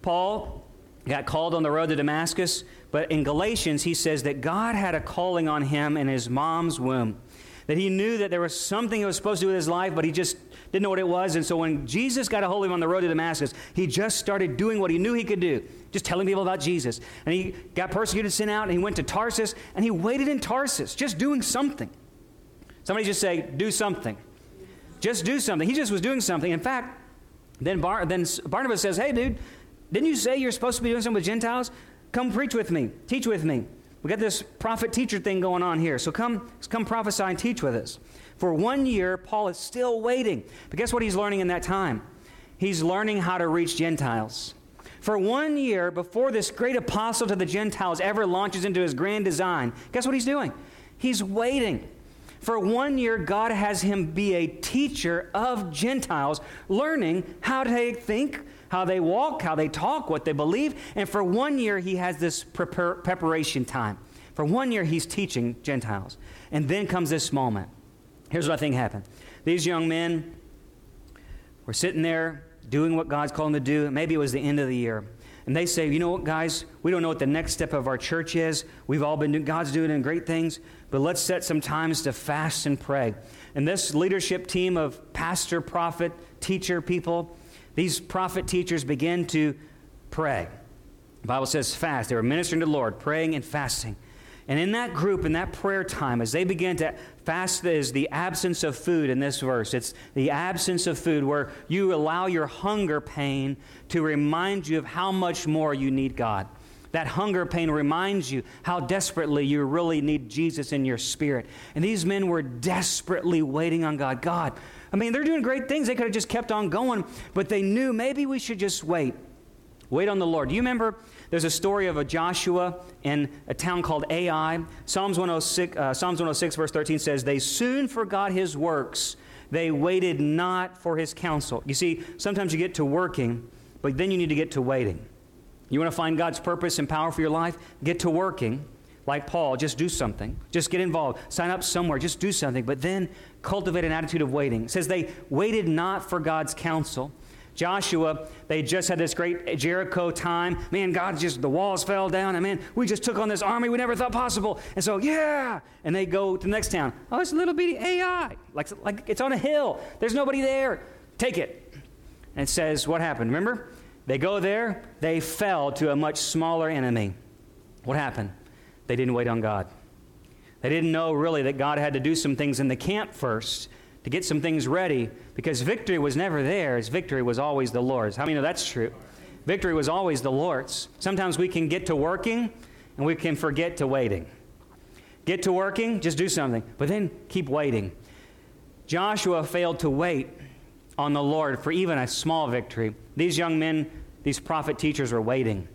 Paul 0.02 0.63
got 1.06 1.26
called 1.26 1.54
on 1.54 1.62
the 1.62 1.70
road 1.70 1.88
to 1.90 1.96
Damascus, 1.96 2.64
but 2.90 3.10
in 3.10 3.24
Galatians, 3.24 3.82
he 3.82 3.94
says 3.94 4.22
that 4.22 4.40
God 4.40 4.74
had 4.74 4.94
a 4.94 5.00
calling 5.00 5.48
on 5.48 5.62
him 5.62 5.96
in 5.96 6.08
his 6.08 6.30
mom's 6.30 6.80
womb. 6.80 7.18
That 7.66 7.78
he 7.78 7.88
knew 7.88 8.18
that 8.18 8.30
there 8.30 8.40
was 8.40 8.58
something 8.58 9.00
he 9.00 9.06
was 9.06 9.16
supposed 9.16 9.40
to 9.40 9.44
do 9.44 9.48
with 9.48 9.56
his 9.56 9.68
life, 9.68 9.94
but 9.94 10.04
he 10.04 10.12
just 10.12 10.36
didn't 10.70 10.82
know 10.82 10.90
what 10.90 10.98
it 10.98 11.08
was. 11.08 11.34
And 11.34 11.44
so 11.44 11.56
when 11.56 11.86
Jesus 11.86 12.28
got 12.28 12.42
a 12.42 12.48
hold 12.48 12.64
of 12.64 12.68
him 12.68 12.72
on 12.74 12.80
the 12.80 12.88
road 12.88 13.00
to 13.00 13.08
Damascus, 13.08 13.54
he 13.74 13.86
just 13.86 14.18
started 14.18 14.56
doing 14.56 14.80
what 14.80 14.90
he 14.90 14.98
knew 14.98 15.14
he 15.14 15.24
could 15.24 15.40
do, 15.40 15.66
just 15.90 16.04
telling 16.04 16.26
people 16.26 16.42
about 16.42 16.60
Jesus. 16.60 17.00
And 17.24 17.34
he 17.34 17.54
got 17.74 17.90
persecuted, 17.90 18.32
sent 18.32 18.50
out, 18.50 18.64
and 18.64 18.72
he 18.72 18.78
went 18.78 18.96
to 18.96 19.02
Tarsus, 19.02 19.54
and 19.74 19.82
he 19.82 19.90
waited 19.90 20.28
in 20.28 20.40
Tarsus, 20.40 20.94
just 20.94 21.16
doing 21.16 21.40
something. 21.40 21.88
Somebody 22.82 23.06
just 23.06 23.20
say, 23.20 23.40
do 23.56 23.70
something. 23.70 24.18
Just 25.00 25.24
do 25.24 25.40
something. 25.40 25.66
He 25.66 25.74
just 25.74 25.90
was 25.90 26.02
doing 26.02 26.20
something. 26.20 26.52
In 26.52 26.60
fact, 26.60 27.00
then, 27.60 27.80
Bar- 27.80 28.04
then 28.04 28.26
Barnabas 28.46 28.82
says, 28.82 28.98
hey, 28.98 29.12
dude, 29.12 29.38
didn't 29.94 30.09
you 30.09 30.16
say 30.16 30.37
you're 30.37 30.50
supposed 30.50 30.76
to 30.78 30.83
be 30.83 30.90
doing 30.90 31.02
something 31.02 31.14
with 31.14 31.24
Gentiles? 31.24 31.70
Come 32.11 32.33
preach 32.33 32.52
with 32.52 32.72
me, 32.72 32.90
teach 33.07 33.28
with 33.28 33.44
me. 33.44 33.64
We 34.02 34.11
got 34.11 34.18
this 34.18 34.42
prophet 34.42 34.92
teacher 34.92 35.20
thing 35.20 35.40
going 35.40 35.62
on 35.62 35.78
here. 35.78 35.98
So 35.98 36.11
come, 36.11 36.50
come 36.68 36.85
prophesy 36.85 37.22
and 37.22 37.38
teach 37.38 37.62
with 37.62 37.76
us. 37.76 38.00
For 38.37 38.52
one 38.52 38.87
year, 38.87 39.16
Paul 39.16 39.48
is 39.48 39.57
still 39.57 40.00
waiting. 40.00 40.42
But 40.68 40.78
guess 40.78 40.92
what 40.92 41.02
he's 41.02 41.14
learning 41.14 41.40
in 41.40 41.46
that 41.46 41.62
time? 41.62 42.02
He's 42.59 42.83
learning 42.83 43.18
how 43.18 43.38
to 43.38 43.46
reach 43.46 43.76
Gentiles. 43.76 44.54
For 45.00 45.16
one 45.16 45.57
year, 45.57 45.92
before 45.92 46.33
this 46.33 46.50
great 46.50 46.76
apostle 46.76 47.28
to 47.28 47.37
the 47.37 47.46
Gentiles 47.46 48.00
ever 48.00 48.26
launches 48.26 48.64
into 48.64 48.80
his 48.80 48.94
grand 48.94 49.24
design, 49.24 49.72
guess 49.92 50.07
what 50.07 50.14
he's 50.14 50.24
doing? 50.24 50.52
He's 50.98 51.22
waiting. 51.22 51.88
For 52.40 52.59
one 52.59 52.98
year, 52.98 53.16
God 53.16 53.52
has 53.52 53.80
him 53.80 54.07
be 54.07 54.35
a 54.35 54.46
teacher 54.46 55.30
of 55.35 55.70
Gentiles, 55.70 56.40
learning 56.68 57.35
how 57.40 57.64
to 57.64 57.94
think, 57.94 58.40
how 58.74 58.84
they 58.84 58.98
walk, 58.98 59.40
how 59.40 59.54
they 59.54 59.68
talk, 59.68 60.10
what 60.10 60.24
they 60.24 60.32
believe. 60.32 60.74
And 60.96 61.08
for 61.08 61.22
one 61.22 61.60
year, 61.60 61.78
he 61.78 61.94
has 61.94 62.16
this 62.16 62.42
prepar- 62.42 63.04
preparation 63.04 63.64
time. 63.64 63.98
For 64.34 64.44
one 64.44 64.72
year, 64.72 64.82
he's 64.82 65.06
teaching 65.06 65.54
Gentiles. 65.62 66.18
And 66.50 66.66
then 66.66 66.88
comes 66.88 67.08
this 67.08 67.32
moment. 67.32 67.68
Here's 68.30 68.48
what 68.48 68.54
I 68.54 68.56
think 68.56 68.74
happened 68.74 69.04
these 69.44 69.64
young 69.64 69.87
men 69.87 70.34
were 71.66 71.72
sitting 71.72 72.02
there 72.02 72.42
doing 72.68 72.96
what 72.96 73.06
God's 73.06 73.30
called 73.30 73.54
them 73.54 73.64
to 73.64 73.64
do. 73.64 73.88
Maybe 73.92 74.16
it 74.16 74.18
was 74.18 74.32
the 74.32 74.40
end 74.40 74.58
of 74.58 74.66
the 74.66 74.76
year. 74.76 75.04
And 75.46 75.54
they 75.54 75.66
say, 75.66 75.88
you 75.88 76.00
know 76.00 76.10
what, 76.10 76.24
guys, 76.24 76.64
we 76.82 76.90
don't 76.90 77.00
know 77.00 77.08
what 77.08 77.20
the 77.20 77.28
next 77.28 77.52
step 77.52 77.74
of 77.74 77.87
our 77.87 77.96
church 77.96 78.34
is. 78.34 78.64
We've 78.88 79.04
all 79.04 79.16
been 79.16 79.30
doing, 79.30 79.44
God's 79.44 79.70
doing 79.70 80.02
great 80.02 80.26
things, 80.26 80.58
but 80.90 80.98
let's 80.98 81.20
set 81.20 81.44
some 81.44 81.60
times 81.60 82.02
to 82.02 82.12
fast 82.12 82.66
and 82.66 82.80
pray. 82.80 83.14
And 83.54 83.68
this 83.68 83.94
leadership 83.94 84.48
team 84.48 84.76
of 84.76 85.12
pastor, 85.12 85.60
prophet, 85.60 86.10
teacher 86.40 86.82
people, 86.82 87.37
these 87.74 88.00
prophet 88.00 88.46
teachers 88.46 88.84
began 88.84 89.26
to 89.28 89.54
pray. 90.10 90.48
The 91.22 91.28
Bible 91.28 91.46
says 91.46 91.74
fast. 91.74 92.10
They 92.10 92.14
were 92.14 92.22
ministering 92.22 92.60
to 92.60 92.66
the 92.66 92.72
Lord, 92.72 92.98
praying 92.98 93.34
and 93.34 93.44
fasting. 93.44 93.96
And 94.46 94.58
in 94.58 94.72
that 94.72 94.92
group, 94.92 95.24
in 95.24 95.32
that 95.32 95.54
prayer 95.54 95.84
time, 95.84 96.20
as 96.20 96.30
they 96.32 96.44
began 96.44 96.76
to 96.76 96.94
fast, 97.24 97.64
is 97.64 97.92
the 97.92 98.10
absence 98.10 98.62
of 98.62 98.76
food 98.76 99.08
in 99.08 99.18
this 99.18 99.40
verse. 99.40 99.72
It's 99.72 99.94
the 100.12 100.30
absence 100.30 100.87
of 100.87 100.98
food 100.98 101.24
where 101.24 101.50
you 101.66 101.94
allow 101.94 102.26
your 102.26 102.46
hunger 102.46 103.00
pain 103.00 103.56
to 103.88 104.02
remind 104.02 104.68
you 104.68 104.78
of 104.78 104.84
how 104.84 105.10
much 105.12 105.46
more 105.46 105.72
you 105.72 105.90
need 105.90 106.14
God. 106.14 106.46
That 106.92 107.06
hunger 107.06 107.46
pain 107.46 107.70
reminds 107.70 108.30
you 108.30 108.42
how 108.62 108.80
desperately 108.80 109.46
you 109.46 109.64
really 109.64 110.00
need 110.00 110.28
Jesus 110.28 110.72
in 110.72 110.84
your 110.84 110.98
spirit. 110.98 111.46
And 111.74 111.82
these 111.82 112.04
men 112.04 112.28
were 112.28 112.42
desperately 112.42 113.42
waiting 113.42 113.82
on 113.82 113.96
God. 113.96 114.20
God, 114.20 114.52
I 114.94 114.96
mean, 114.96 115.12
they're 115.12 115.24
doing 115.24 115.42
great 115.42 115.68
things. 115.68 115.88
They 115.88 115.96
could 115.96 116.04
have 116.04 116.12
just 116.12 116.28
kept 116.28 116.52
on 116.52 116.70
going, 116.70 117.04
but 117.35 117.48
they 117.48 117.62
knew 117.62 117.92
maybe 117.92 118.26
we 118.26 118.38
should 118.38 118.61
just 118.61 118.85
wait. 118.85 119.12
Wait 119.90 120.09
on 120.09 120.20
the 120.20 120.26
Lord. 120.26 120.50
Do 120.50 120.54
you 120.54 120.61
remember 120.61 120.94
there's 121.30 121.42
a 121.42 121.50
story 121.50 121.88
of 121.88 121.96
a 121.96 122.04
Joshua 122.04 122.76
in 123.02 123.28
a 123.48 123.54
town 123.54 123.83
called 123.83 124.04
Ai? 124.09 124.61
Psalms 124.87 125.18
106, 125.18 125.76
uh, 125.76 125.92
Psalms 125.94 126.20
106, 126.20 126.54
verse 126.54 126.70
13 126.70 127.00
says, 127.00 127.24
They 127.24 127.40
soon 127.40 127.88
forgot 127.88 128.30
his 128.30 128.57
works. 128.57 129.16
They 129.50 129.72
waited 129.72 130.20
not 130.20 130.78
for 130.78 130.96
his 130.96 131.12
counsel. 131.12 131.64
You 131.66 131.74
see, 131.74 132.04
sometimes 132.16 132.52
you 132.52 132.59
get 132.61 132.76
to 132.76 132.85
working, 132.85 133.50
but 133.83 133.98
then 133.98 134.12
you 134.12 134.16
need 134.16 134.28
to 134.28 134.37
get 134.37 134.52
to 134.52 134.62
waiting. 134.62 135.04
You 135.70 135.80
want 135.80 135.90
to 135.90 135.96
find 135.96 136.16
God's 136.16 136.38
purpose 136.38 136.78
and 136.78 136.88
power 136.88 137.11
for 137.11 137.20
your 137.20 137.30
life? 137.30 137.59
Get 137.83 137.98
to 138.00 138.11
working 138.11 138.64
like 139.06 139.26
Paul, 139.26 139.56
just 139.56 139.76
do 139.76 139.88
something. 139.88 140.36
Just 140.50 140.70
get 140.70 140.80
involved. 140.80 141.18
Sign 141.32 141.50
up 141.50 141.62
somewhere. 141.62 141.98
Just 141.98 142.20
do 142.20 142.32
something. 142.32 142.64
But 142.64 142.80
then 142.80 143.08
cultivate 143.42 143.84
an 143.84 143.92
attitude 143.92 144.22
of 144.22 144.32
waiting. 144.32 144.64
It 144.64 144.70
says 144.70 144.88
they 144.88 145.12
waited 145.28 145.68
not 145.68 146.08
for 146.08 146.20
God's 146.20 146.54
counsel. 146.54 147.12
Joshua, 147.54 148.26
they 148.48 148.62
just 148.62 148.88
had 148.88 148.98
this 148.98 149.14
great 149.14 149.56
Jericho 149.56 150.10
time. 150.10 150.58
Man, 150.70 150.90
God 150.92 151.18
just, 151.18 151.40
the 151.40 151.48
walls 151.48 151.84
fell 151.84 152.08
down. 152.08 152.34
And 152.34 152.42
man, 152.42 152.60
we 152.74 152.86
just 152.86 153.04
took 153.04 153.18
on 153.18 153.28
this 153.28 153.42
army 153.42 153.68
we 153.68 153.78
never 153.78 153.94
thought 153.94 154.10
possible. 154.10 154.58
And 154.74 154.84
so, 154.84 154.96
yeah. 154.96 155.60
And 155.84 155.94
they 155.94 156.04
go 156.06 156.36
to 156.36 156.42
the 156.42 156.50
next 156.50 156.72
town. 156.72 156.92
Oh, 157.12 157.20
it's 157.20 157.32
a 157.32 157.36
little 157.36 157.54
bitty 157.54 157.76
Ai. 157.76 158.36
Like, 158.54 158.68
like 158.84 159.04
it's 159.06 159.20
on 159.20 159.32
a 159.32 159.38
hill. 159.38 159.80
There's 160.00 160.14
nobody 160.14 160.40
there. 160.40 160.82
Take 161.16 161.38
it. 161.38 161.74
And 162.34 162.48
it 162.48 162.50
says, 162.50 162.88
what 162.88 163.00
happened? 163.00 163.30
Remember? 163.30 163.68
They 164.06 164.18
go 164.18 164.40
there. 164.40 164.82
They 165.00 165.20
fell 165.20 165.70
to 165.72 165.92
a 165.92 165.96
much 165.96 166.16
smaller 166.16 166.68
enemy. 166.68 167.14
What 167.84 167.96
happened? 167.96 168.32
They 168.86 168.96
didn't 168.96 169.14
wait 169.14 169.26
on 169.26 169.40
God. 169.40 169.66
They 170.60 170.68
didn't 170.68 170.92
know 170.92 171.12
really 171.12 171.42
that 171.42 171.58
God 171.58 171.78
had 171.78 171.92
to 171.92 172.00
do 172.00 172.14
some 172.14 172.36
things 172.36 172.60
in 172.60 172.68
the 172.68 172.76
camp 172.76 173.12
first 173.12 173.68
to 174.04 174.10
get 174.10 174.24
some 174.24 174.40
things 174.40 174.68
ready 174.68 175.10
because 175.34 175.62
victory 175.62 175.98
was 175.98 176.16
never 176.16 176.42
theirs. 176.42 176.88
Victory 176.88 177.22
was 177.22 177.38
always 177.38 177.72
the 177.72 177.82
Lord's. 177.82 178.16
How 178.16 178.24
many 178.24 178.34
know 178.34 178.42
that's 178.42 178.66
true? 178.66 178.92
Victory 179.46 179.74
was 179.74 179.88
always 179.88 180.22
the 180.22 180.32
Lord's. 180.32 180.88
Sometimes 180.98 181.38
we 181.38 181.48
can 181.48 181.68
get 181.68 181.86
to 181.86 181.96
working 181.96 182.52
and 182.96 183.06
we 183.06 183.14
can 183.14 183.36
forget 183.36 183.76
to 183.78 183.86
waiting. 183.86 184.26
Get 185.24 185.42
to 185.44 185.52
working, 185.52 186.00
just 186.00 186.18
do 186.18 186.28
something, 186.28 186.62
but 186.76 186.88
then 186.88 187.10
keep 187.28 187.48
waiting. 187.48 187.92
Joshua 188.86 189.42
failed 189.42 189.80
to 189.80 189.90
wait 189.90 190.28
on 190.98 191.12
the 191.12 191.22
Lord 191.22 191.62
for 191.62 191.72
even 191.72 191.98
a 191.98 192.06
small 192.06 192.48
victory. 192.48 192.94
These 193.16 193.38
young 193.38 193.58
men, 193.58 193.90
these 194.22 194.38
prophet 194.38 194.78
teachers, 194.78 195.12
were 195.12 195.22
waiting. 195.22 195.68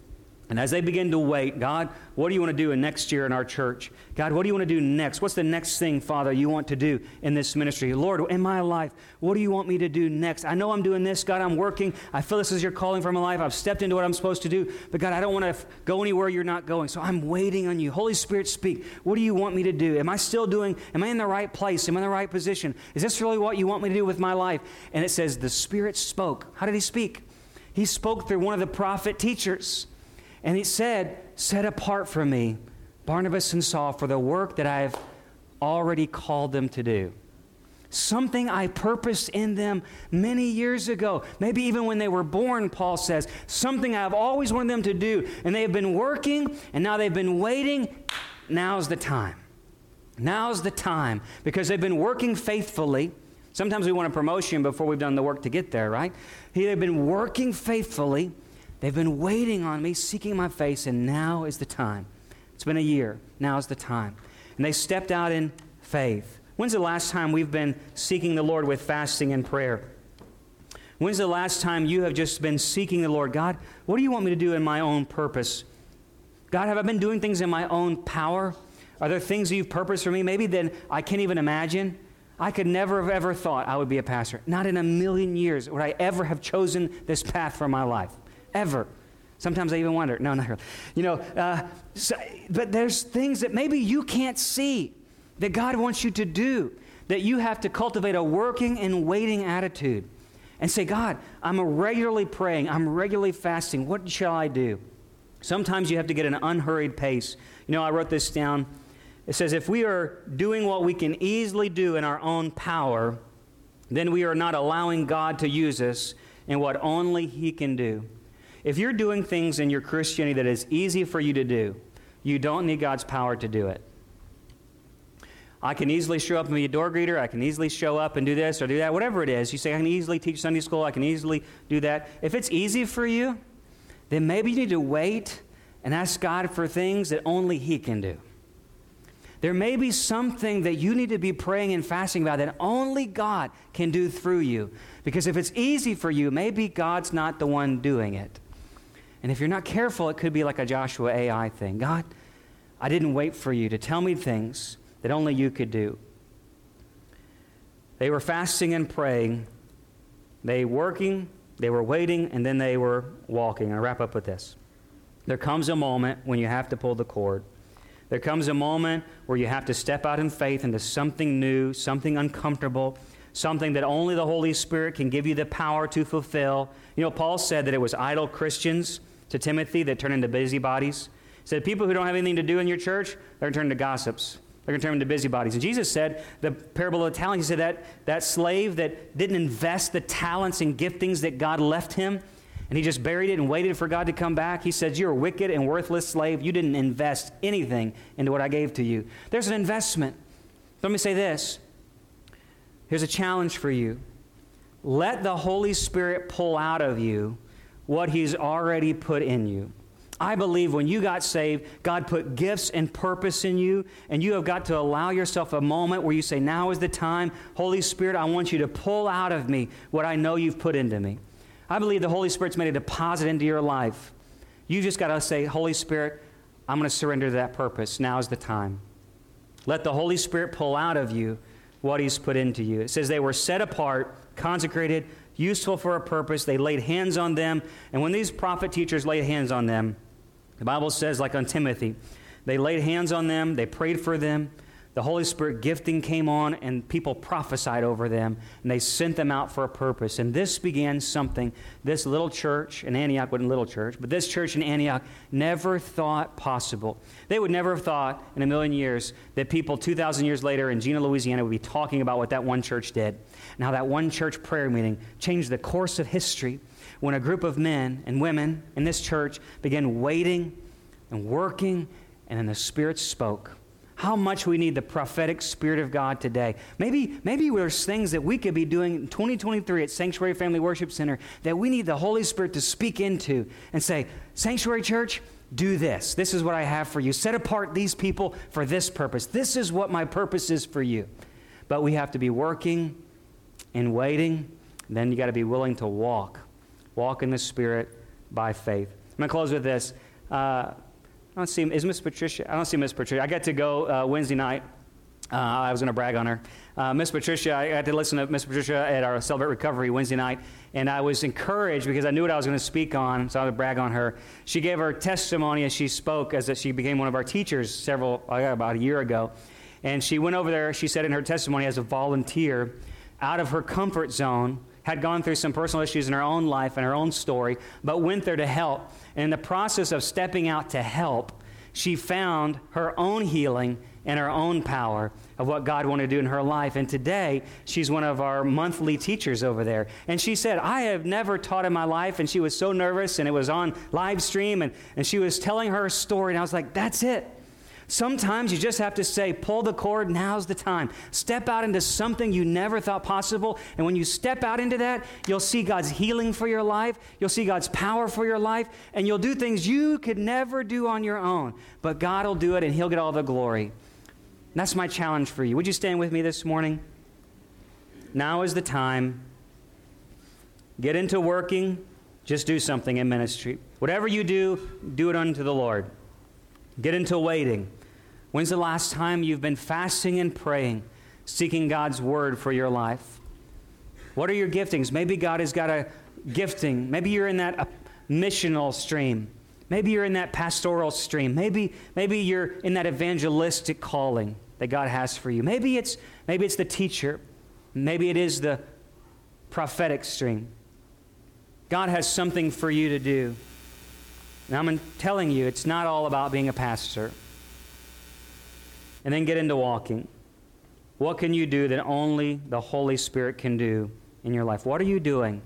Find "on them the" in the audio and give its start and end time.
239.51-240.65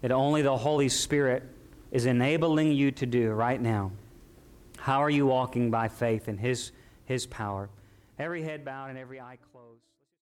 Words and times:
that 0.00 0.12
only 0.12 0.42
the 0.42 0.56
Holy 0.56 0.88
Spirit 0.88 1.42
is 1.90 2.06
enabling 2.06 2.72
you 2.72 2.90
to 2.92 3.06
do 3.06 3.30
right 3.30 3.60
now? 3.60 3.92
How 4.78 5.02
are 5.02 5.10
you 5.10 5.26
walking 5.26 5.70
by 5.70 5.88
faith 5.88 6.28
in 6.28 6.38
His, 6.38 6.72
His 7.04 7.26
power? 7.26 7.68
Every 8.18 8.42
head 8.42 8.64
bowed 8.64 8.90
and 8.90 8.98
every 8.98 9.20
eye 9.20 9.38
closed. 9.52 9.91